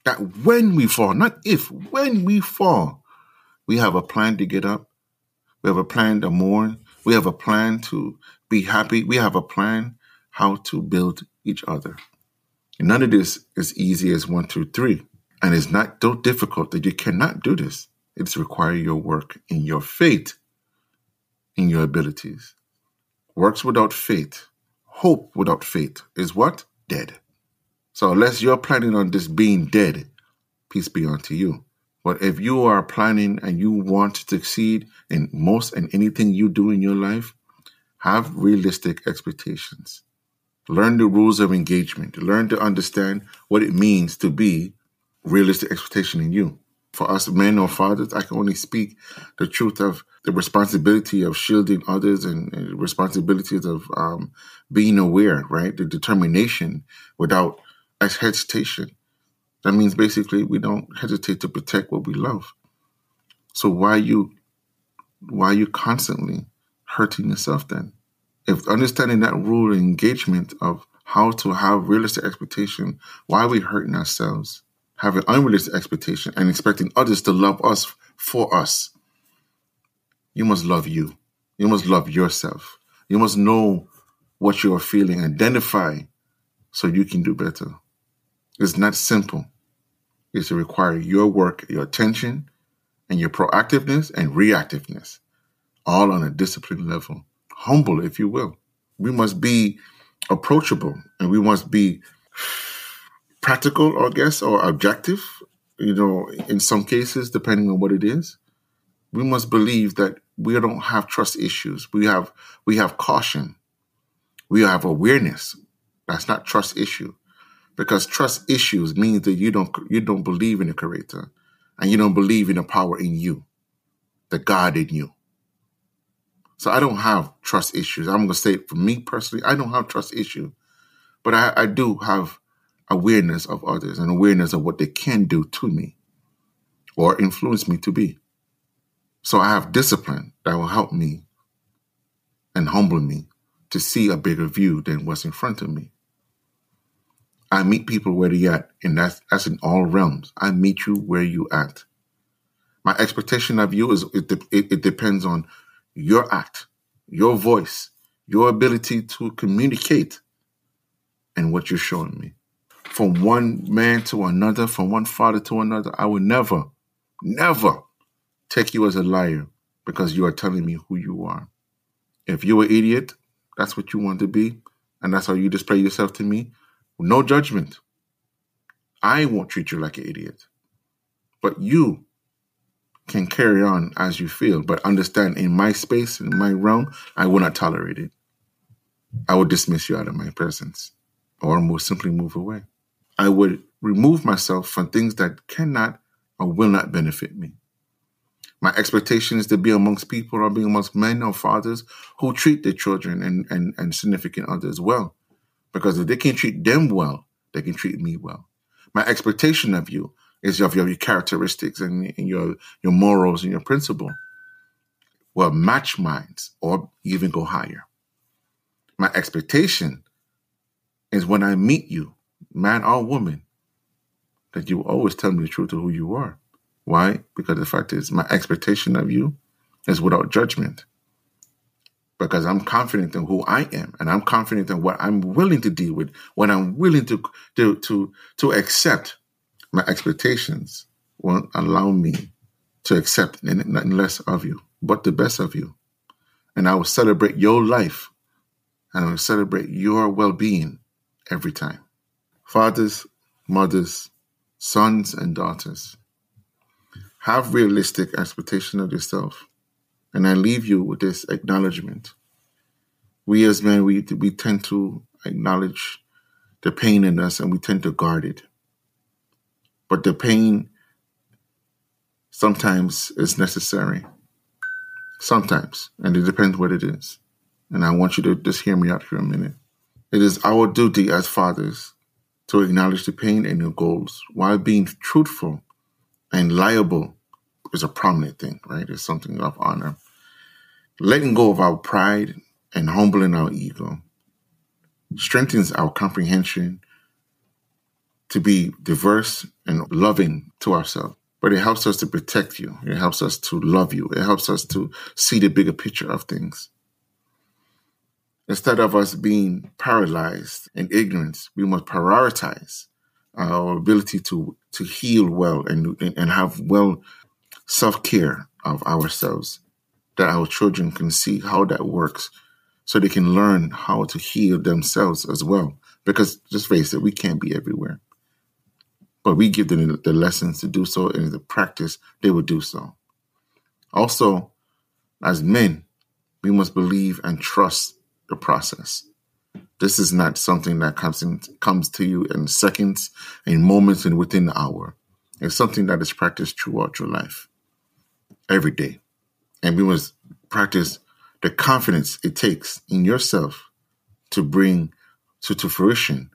that 0.06 0.38
when 0.38 0.76
we 0.76 0.88
fall, 0.88 1.14
not 1.14 1.38
if, 1.46 1.70
when 1.70 2.26
we 2.26 2.40
fall, 2.40 3.04
we 3.68 3.78
have 3.78 3.94
a 3.94 4.02
plan 4.02 4.38
to 4.38 4.46
get 4.46 4.66
up. 4.66 4.90
We 5.62 5.70
have 5.70 5.78
a 5.78 5.84
plan 5.84 6.22
to 6.22 6.32
mourn. 6.32 6.80
We 7.06 7.14
have 7.14 7.26
a 7.26 7.34
plan 7.34 7.80
to 7.82 8.18
be 8.50 8.64
happy. 8.64 9.04
We 9.04 9.18
have 9.18 9.36
a 9.36 9.42
plan 9.42 9.96
how 10.32 10.58
to 10.58 10.82
build 10.82 11.22
each 11.46 11.64
other. 11.68 11.98
And 12.80 12.88
none 12.88 13.04
of 13.04 13.12
this 13.12 13.46
is 13.56 13.78
easy 13.78 14.12
as 14.12 14.28
one, 14.28 14.48
two, 14.48 14.66
three. 14.66 15.06
And 15.42 15.54
it's 15.54 15.72
not 15.72 15.98
so 16.02 16.16
difficult 16.16 16.72
that 16.72 16.86
you 16.86 16.94
cannot 16.94 17.44
do 17.44 17.56
this. 17.56 17.88
It's 18.16 18.36
require 18.36 18.74
your 18.74 18.96
work 18.96 19.40
in 19.50 19.62
your 19.62 19.82
faith, 19.82 20.34
in 21.56 21.70
your 21.70 21.84
abilities. 21.84 22.56
Works 23.36 23.64
without 23.64 23.94
faith, 23.94 24.48
hope 24.84 25.32
without 25.36 25.64
faith 25.64 26.02
is 26.18 26.36
what? 26.36 26.66
Dead. 26.90 27.14
So 27.94 28.12
unless 28.12 28.42
you're 28.42 28.58
planning 28.58 28.96
on 28.96 29.12
this 29.12 29.28
being 29.28 29.68
dead, 29.68 30.10
peace 30.70 30.88
be 30.90 31.06
unto 31.06 31.34
you. 31.34 31.66
But 32.04 32.22
if 32.22 32.40
you 32.40 32.64
are 32.64 32.84
planning 32.84 33.40
and 33.42 33.60
you 33.60 33.72
want 33.72 34.16
to 34.16 34.26
succeed 34.36 34.88
in 35.10 35.30
most 35.32 35.74
and 35.74 35.90
anything 35.94 36.34
you 36.34 36.50
do 36.50 36.70
in 36.70 36.82
your 36.82 36.96
life, 36.96 37.36
have 38.00 38.36
realistic 38.36 39.06
expectations. 39.08 40.04
Learn 40.68 40.98
the 40.98 41.08
rules 41.08 41.40
of 41.40 41.52
engagement. 41.52 42.18
Learn 42.18 42.48
to 42.50 42.60
understand 42.60 43.24
what 43.48 43.64
it 43.64 43.74
means 43.74 44.18
to 44.18 44.30
be 44.30 44.74
realistic 45.24 45.72
expectation 45.72 46.22
in 46.22 46.32
you. 46.32 46.60
For 46.94 47.10
us 47.10 47.28
men 47.28 47.60
or 47.60 47.68
fathers, 47.68 48.14
I 48.14 48.22
can 48.22 48.38
only 48.38 48.56
speak 48.56 48.98
the 49.38 49.48
truth 49.48 49.80
of 49.80 50.04
the 50.26 50.32
responsibility 50.32 51.24
of 51.24 51.38
shielding 51.38 51.84
others 51.88 52.26
and, 52.26 52.54
and 52.54 52.80
responsibilities 52.80 53.66
of 53.66 53.84
um, 53.96 54.32
being 54.72 54.98
aware, 54.98 55.44
right? 55.50 55.76
The 55.76 55.86
determination 55.86 56.84
without 57.18 57.60
hesitation. 58.02 58.92
That 59.64 59.74
means 59.74 59.94
basically 59.94 60.44
we 60.44 60.60
don't 60.60 60.88
hesitate 60.98 61.42
to 61.42 61.50
protect 61.50 61.92
what 61.92 62.08
we 62.08 62.14
love. 62.14 62.54
So 63.54 63.70
why 63.70 63.98
you 63.98 64.32
why 65.30 65.52
you 65.52 65.68
constantly 65.68 66.46
hurting 66.90 67.30
yourself 67.30 67.68
then. 67.68 67.94
If 68.48 68.68
understanding 68.68 69.20
that 69.20 69.36
rule 69.36 69.72
and 69.72 69.82
engagement 69.82 70.54
of 70.60 70.86
how 71.04 71.32
to 71.32 71.54
have 71.54 71.88
realistic 71.88 72.24
expectation, 72.24 73.00
why 73.28 73.42
are 73.42 73.48
we 73.48 73.60
hurting 73.60 73.96
ourselves? 73.96 74.64
Having 74.98 75.24
unrealistic 75.28 75.76
expectation 75.76 76.34
and 76.36 76.50
expecting 76.50 76.92
others 76.96 77.22
to 77.24 77.32
love 77.32 77.64
us 77.64 77.94
for 78.18 78.54
us. 78.54 78.90
You 80.34 80.46
must 80.46 80.66
love 80.66 80.88
you. 80.88 81.18
You 81.58 81.68
must 81.68 81.86
love 81.86 82.10
yourself. 82.10 82.80
You 83.08 83.20
must 83.20 83.38
know 83.38 83.88
what 84.40 84.64
you 84.64 84.74
are 84.74 84.80
feeling, 84.80 85.24
identify 85.24 86.00
so 86.72 86.88
you 86.88 87.06
can 87.06 87.24
do 87.24 87.36
better. 87.36 87.76
It's 88.60 88.78
not 88.78 88.96
simple. 88.96 89.46
It's 90.34 90.48
to 90.50 90.56
require 90.56 90.98
your 90.98 91.28
work, 91.28 91.66
your 91.70 91.84
attention, 91.84 92.50
and 93.10 93.20
your 93.20 93.30
proactiveness 93.30 94.12
and 94.14 94.32
reactiveness 94.32 95.20
all 95.86 96.12
on 96.12 96.24
a 96.24 96.30
disciplined 96.30 96.88
level. 96.88 97.26
Humble, 97.52 98.04
if 98.06 98.20
you 98.20 98.30
will. 98.30 98.58
We 98.98 99.12
must 99.12 99.42
be 99.42 99.80
approachable 100.30 100.96
and 101.20 101.30
we 101.30 101.42
must 101.42 101.72
be 101.72 102.02
practical, 103.42 104.06
I 104.06 104.10
guess, 104.10 104.42
or 104.42 104.62
objective, 104.62 105.24
you 105.78 105.94
know, 105.94 106.30
in 106.48 106.60
some 106.60 106.84
cases, 106.84 107.30
depending 107.30 107.70
on 107.70 107.80
what 107.80 107.92
it 107.92 108.04
is. 108.04 108.38
We 109.12 109.24
must 109.24 109.50
believe 109.50 109.96
that 109.96 110.18
we 110.38 110.54
don't 110.60 110.82
have 110.82 111.08
trust 111.08 111.38
issues. 111.38 111.92
We 111.92 112.06
have 112.06 112.32
we 112.66 112.78
have 112.78 112.98
caution. 112.98 113.56
We 114.50 114.62
have 114.62 114.86
awareness. 114.86 115.56
That's 116.08 116.28
not 116.28 116.46
trust 116.46 116.78
issue. 116.78 117.16
Because 117.76 118.06
trust 118.06 118.50
issues 118.50 118.96
means 118.96 119.22
that 119.22 119.34
you 119.34 119.52
don't 119.52 119.76
you 119.90 120.02
don't 120.02 120.24
believe 120.24 120.62
in 120.62 120.68
the 120.68 120.74
creator 120.74 121.32
and 121.80 121.90
you 121.90 121.98
don't 121.98 122.14
believe 122.14 122.50
in 122.50 122.58
the 122.58 122.64
power 122.64 123.00
in 123.00 123.16
you, 123.16 123.46
the 124.30 124.40
God 124.40 124.78
in 124.78 124.90
you. 124.90 125.14
So 126.60 126.70
I 126.72 126.82
don't 126.82 126.98
have 126.98 127.32
trust 127.42 127.74
issues. 127.74 128.10
I'm 128.10 128.24
gonna 128.24 128.34
say 128.34 128.56
it 128.56 128.68
for 128.68 128.76
me 128.76 129.00
personally, 129.00 129.46
I 129.46 129.56
don't 129.56 129.72
have 129.72 129.88
trust 129.88 130.14
issue. 130.14 130.52
But 131.24 131.34
I, 131.34 131.54
I 131.56 131.66
do 131.66 131.96
have 132.00 132.38
awareness 132.90 133.46
of 133.46 133.64
others 133.64 133.98
and 133.98 134.12
awareness 134.12 134.52
of 134.52 134.62
what 134.62 134.78
they 134.78 134.88
can 134.88 135.24
do 135.24 135.46
to 135.46 135.70
me 135.70 135.96
or 136.98 137.20
influence 137.22 137.70
me 137.70 137.78
to 137.78 137.94
be. 137.94 138.20
So 139.22 139.40
I 139.40 139.50
have 139.50 139.72
discipline 139.72 140.34
that 140.44 140.56
will 140.56 140.68
help 140.68 140.92
me 140.92 141.24
and 142.54 142.68
humble 142.68 143.00
me 143.00 143.28
to 143.70 143.80
see 143.80 144.10
a 144.10 144.18
bigger 144.18 144.48
view 144.48 144.82
than 144.82 145.06
what's 145.06 145.24
in 145.24 145.32
front 145.32 145.62
of 145.62 145.70
me. 145.70 145.92
I 147.50 147.64
meet 147.64 147.88
people 147.88 148.14
where 148.14 148.30
they 148.30 148.48
at, 148.48 148.70
and 148.84 148.98
that's 148.98 149.22
that's 149.32 149.48
in 149.48 149.60
all 149.64 149.86
realms. 149.86 150.34
I 150.36 150.52
meet 150.52 150.86
you 150.86 150.96
where 150.96 151.24
you 151.24 151.48
at. 151.54 151.86
My 152.84 152.96
expectation 153.00 153.60
of 153.60 153.74
you 153.74 153.92
is 153.92 154.04
it, 154.14 154.32
it, 154.52 154.72
it 154.74 154.82
depends 154.82 155.26
on 155.26 155.48
your 156.00 156.34
act, 156.34 156.68
your 157.08 157.36
voice, 157.36 157.92
your 158.28 158.50
ability 158.50 159.02
to 159.04 159.32
communicate, 159.32 160.22
and 161.36 161.54
what 161.54 161.70
you're 161.70 161.78
showing 161.78 162.18
me. 162.20 162.34
From 162.86 163.22
one 163.22 163.66
man 163.68 164.04
to 164.06 164.26
another, 164.26 164.68
from 164.68 164.92
one 164.92 165.06
father 165.06 165.40
to 165.42 165.62
another, 165.62 165.92
I 165.98 166.06
will 166.06 166.20
never, 166.22 166.66
never 167.24 167.84
take 168.50 168.74
you 168.74 168.86
as 168.88 168.96
a 168.96 169.04
liar 169.04 169.48
because 169.86 170.16
you 170.16 170.26
are 170.26 170.32
telling 170.32 170.66
me 170.66 170.78
who 170.88 170.96
you 170.98 171.26
are. 171.26 171.48
If 172.28 172.44
you're 172.44 172.64
an 172.64 172.72
idiot, 172.72 173.14
that's 173.58 173.78
what 173.78 173.94
you 173.94 174.00
want 174.00 174.20
to 174.20 174.28
be, 174.28 174.60
and 175.02 175.14
that's 175.14 175.28
how 175.28 175.34
you 175.34 175.50
display 175.50 175.78
yourself 175.78 176.14
to 176.14 176.24
me. 176.24 176.52
No 177.00 177.24
judgment. 177.24 177.80
I 179.02 179.26
won't 179.26 179.50
treat 179.50 179.72
you 179.72 179.80
like 179.80 179.98
an 179.98 180.08
idiot. 180.08 180.44
But 181.42 181.62
you 181.62 182.06
can 183.10 183.28
carry 183.28 183.62
on 183.62 183.92
as 183.98 184.20
you 184.20 184.30
feel, 184.30 184.64
but 184.64 184.84
understand 184.86 185.38
in 185.38 185.52
my 185.52 185.74
space, 185.74 186.20
in 186.20 186.38
my 186.38 186.52
realm, 186.52 186.94
I 187.18 187.28
will 187.28 187.40
not 187.40 187.56
tolerate 187.56 187.98
it. 187.98 188.12
I 189.28 189.36
will 189.36 189.46
dismiss 189.46 189.90
you 189.90 189.98
out 189.98 190.08
of 190.08 190.16
my 190.16 190.30
presence 190.30 190.92
or 191.42 191.60
most 191.60 191.88
simply 191.88 192.12
move 192.12 192.36
away. 192.36 192.64
I 193.18 193.30
would 193.30 193.64
remove 193.82 194.24
myself 194.24 194.70
from 194.70 194.90
things 194.90 195.16
that 195.16 195.48
cannot 195.48 196.00
or 196.38 196.48
will 196.48 196.70
not 196.70 196.92
benefit 196.92 197.36
me. 197.36 197.54
My 198.62 198.74
expectation 198.76 199.40
is 199.40 199.48
to 199.48 199.58
be 199.58 199.72
amongst 199.72 200.10
people 200.10 200.40
or 200.40 200.50
be 200.50 200.64
amongst 200.64 200.96
men 200.96 201.24
or 201.24 201.34
fathers 201.34 201.84
who 202.20 202.34
treat 202.34 202.64
their 202.64 202.74
children 202.74 203.24
and, 203.24 203.46
and, 203.50 203.74
and 203.78 203.96
significant 203.96 204.50
others 204.50 204.82
well. 204.82 205.16
Because 205.74 205.98
if 205.98 206.08
they 206.08 206.18
can 206.18 206.36
treat 206.36 206.64
them 206.64 206.90
well, 206.90 207.26
they 207.54 207.62
can 207.62 207.74
treat 207.74 208.00
me 208.00 208.18
well. 208.18 208.50
My 208.94 209.06
expectation 209.06 209.74
of 209.74 209.90
you 209.90 210.14
is 210.42 210.62
of 210.62 210.76
your, 210.76 210.88
your 210.88 210.98
characteristics 210.98 211.80
and, 211.82 212.14
and 212.18 212.28
your, 212.28 212.56
your 212.82 212.94
morals 212.94 213.44
and 213.44 213.52
your 213.52 213.62
principle 213.62 214.12
will 215.36 215.52
match 215.52 216.00
mine 216.00 216.36
or 216.62 216.90
even 217.04 217.32
go 217.32 217.44
higher. 217.44 217.86
My 218.98 219.12
expectation 219.16 220.04
is 221.12 221.26
when 221.26 221.44
I 221.44 221.56
meet 221.56 221.88
you, 221.88 222.16
man 222.54 222.84
or 222.84 223.04
woman, 223.04 223.44
that 224.54 224.70
you 224.70 224.82
always 224.82 225.16
tell 225.16 225.32
me 225.32 225.44
the 225.44 225.50
truth 225.50 225.74
of 225.74 225.80
who 225.80 225.90
you 225.90 226.16
are. 226.16 226.38
Why? 226.86 227.20
Because 227.36 227.58
the 227.58 227.66
fact 227.66 227.94
is, 227.94 228.12
my 228.12 228.26
expectation 228.30 228.96
of 228.96 229.12
you 229.12 229.36
is 229.88 230.02
without 230.02 230.32
judgment. 230.32 230.86
Because 232.18 232.46
I'm 232.46 232.60
confident 232.62 233.16
in 233.16 233.26
who 233.26 233.44
I 233.44 233.62
am, 233.72 233.94
and 234.00 234.10
I'm 234.10 234.22
confident 234.22 234.70
in 234.70 234.82
what 234.82 234.98
I'm 235.00 235.22
willing 235.22 235.62
to 235.62 235.70
deal 235.70 235.94
with, 235.94 236.12
what 236.36 236.50
I'm 236.50 236.78
willing 236.78 237.06
to 237.06 237.24
to 237.56 237.76
to 237.76 238.12
to 238.38 238.52
accept. 238.52 239.16
My 239.72 239.84
expectations 239.88 240.86
won't 241.20 241.50
allow 241.54 241.92
me 241.92 242.32
to 242.86 242.98
accept 242.98 243.44
nothing 243.44 243.92
less 243.92 244.20
of 244.22 244.46
you, 244.46 244.62
but 244.82 245.04
the 245.04 245.12
best 245.12 245.40
of 245.40 245.54
you. 245.56 245.76
And 246.56 246.68
I 246.68 246.76
will 246.76 246.86
celebrate 246.86 247.38
your 247.38 247.64
life, 247.64 248.10
and 248.94 249.06
I 249.06 249.10
will 249.12 249.18
celebrate 249.18 249.70
your 249.70 250.10
well-being 250.10 250.80
every 251.30 251.52
time. 251.52 251.80
Fathers, 252.46 253.06
mothers, 253.48 254.10
sons, 254.58 255.14
and 255.14 255.36
daughters 255.36 255.98
have 257.20 257.54
realistic 257.54 258.18
expectation 258.18 258.80
of 258.80 258.92
yourself. 258.92 259.46
And 260.14 260.28
I 260.28 260.34
leave 260.34 260.66
you 260.66 260.84
with 260.84 261.02
this 261.02 261.26
acknowledgement. 261.26 262.14
We 263.26 263.44
as 263.46 263.62
men, 263.62 263.84
we, 263.84 264.02
we 264.02 264.32
tend 264.32 264.64
to 264.66 265.04
acknowledge 265.26 266.00
the 266.62 266.72
pain 266.72 267.04
in 267.04 267.20
us 267.20 267.40
and 267.40 267.52
we 267.52 267.60
tend 267.60 267.84
to 267.84 267.92
guard 267.92 268.26
it. 268.26 268.42
But 269.90 270.04
the 270.04 270.14
pain 270.14 270.70
sometimes 272.32 273.12
is 273.18 273.38
necessary. 273.38 274.06
Sometimes. 275.20 275.90
And 276.00 276.16
it 276.16 276.22
depends 276.22 276.58
what 276.58 276.72
it 276.72 276.84
is. 276.84 277.20
And 277.72 277.84
I 277.84 277.92
want 277.92 278.18
you 278.18 278.24
to 278.24 278.36
just 278.36 278.62
hear 278.62 278.78
me 278.78 278.90
out 278.90 279.04
for 279.04 279.18
a 279.18 279.24
minute. 279.24 279.54
It 280.12 280.22
is 280.22 280.40
our 280.44 280.68
duty 280.68 281.12
as 281.12 281.28
fathers 281.28 281.94
to 282.48 282.62
acknowledge 282.62 283.06
the 283.06 283.12
pain 283.12 283.46
in 283.46 283.60
your 283.60 283.72
goals 283.72 284.24
while 284.34 284.58
being 284.58 284.86
truthful 284.86 285.62
and 286.32 286.52
liable 286.52 287.16
is 287.74 287.84
a 287.84 287.88
prominent 287.88 288.40
thing, 288.40 288.60
right? 288.68 288.90
It's 288.90 289.04
something 289.04 289.40
of 289.40 289.56
honor. 289.60 289.98
Letting 291.00 291.34
go 291.34 291.52
of 291.52 291.60
our 291.60 291.78
pride 291.78 292.36
and 292.74 292.90
humbling 292.90 293.36
our 293.36 293.52
ego 293.52 294.00
strengthens 295.16 295.72
our 295.72 295.92
comprehension 295.92 296.82
to 298.30 298.40
be 298.40 298.72
diverse 298.82 299.46
and 299.66 299.92
loving 299.92 300.52
to 300.62 300.74
ourselves. 300.74 301.16
But 301.42 301.54
it 301.54 301.60
helps 301.60 301.88
us 301.88 301.98
to 301.98 302.08
protect 302.08 302.60
you. 302.60 302.78
It 302.86 302.98
helps 302.98 303.22
us 303.22 303.38
to 303.38 303.60
love 303.60 303.94
you. 303.94 304.10
It 304.10 304.24
helps 304.24 304.50
us 304.50 304.66
to 304.66 304.92
see 305.16 305.40
the 305.40 305.48
bigger 305.48 305.74
picture 305.74 306.12
of 306.12 306.24
things. 306.24 306.70
Instead 308.48 308.80
of 308.80 308.96
us 308.96 309.16
being 309.16 309.72
paralyzed 309.78 310.70
in 310.74 310.90
ignorance, 310.92 311.50
we 311.56 311.66
must 311.66 311.86
prioritize 311.86 312.88
our 313.36 313.78
ability 313.78 314.20
to 314.20 314.58
to 314.72 314.84
heal 314.84 315.30
well 315.30 315.66
and 315.66 316.02
and 316.02 316.32
have 316.32 316.60
well 316.60 317.02
self 317.68 318.04
care 318.04 318.48
of 318.66 318.84
ourselves, 318.84 319.60
that 320.18 320.30
our 320.30 320.48
children 320.48 320.92
can 320.92 321.12
see 321.12 321.40
how 321.40 321.64
that 321.66 321.86
works, 321.86 322.30
so 322.86 323.00
they 323.00 323.08
can 323.08 323.34
learn 323.34 323.70
how 323.70 324.04
to 324.06 324.18
heal 324.18 324.60
themselves 324.60 325.30
as 325.30 325.44
well. 325.44 325.78
Because 326.04 326.38
just 326.52 326.68
face 326.68 326.94
it, 326.94 327.02
we 327.02 327.12
can't 327.12 327.40
be 327.40 327.56
everywhere, 327.56 328.00
but 329.24 329.36
we 329.36 329.50
give 329.50 329.68
them 329.68 330.02
the 330.04 330.14
lessons 330.14 330.60
to 330.62 330.68
do 330.68 330.86
so, 330.86 331.10
and 331.10 331.26
in 331.26 331.32
the 331.32 331.40
practice 331.40 331.98
they 332.22 332.32
will 332.32 332.42
do 332.42 332.62
so. 332.62 332.96
Also, 333.94 334.52
as 335.24 335.44
men, 335.44 335.84
we 336.42 336.52
must 336.52 336.74
believe 336.74 337.20
and 337.24 337.42
trust 337.42 337.96
the 338.30 338.36
process. 338.36 339.04
This 339.80 340.00
is 340.00 340.14
not 340.14 340.38
something 340.38 340.80
that 340.80 340.96
comes 340.96 341.22
in, 341.22 341.40
comes 341.60 341.90
to 341.92 342.06
you 342.06 342.26
in 342.26 342.48
seconds, 342.48 343.12
in 343.46 343.64
moments, 343.64 344.06
and 344.06 344.18
within 344.18 344.46
the 344.46 344.58
hour. 344.58 344.96
It's 345.42 345.56
something 345.56 345.86
that 345.88 346.02
is 346.02 346.14
practiced 346.14 346.60
throughout 346.60 347.00
your 347.00 347.08
life, 347.08 347.48
every 348.50 348.72
day. 348.72 349.00
And 349.64 349.78
we 349.78 349.84
must 349.84 350.14
practice 350.50 351.00
the 351.42 351.50
confidence 351.50 352.20
it 352.24 352.36
takes 352.36 352.82
in 352.90 353.06
yourself 353.06 353.70
to 354.32 354.44
bring 354.44 354.94
to, 355.42 355.56
to 355.56 355.70
fruition 355.70 356.30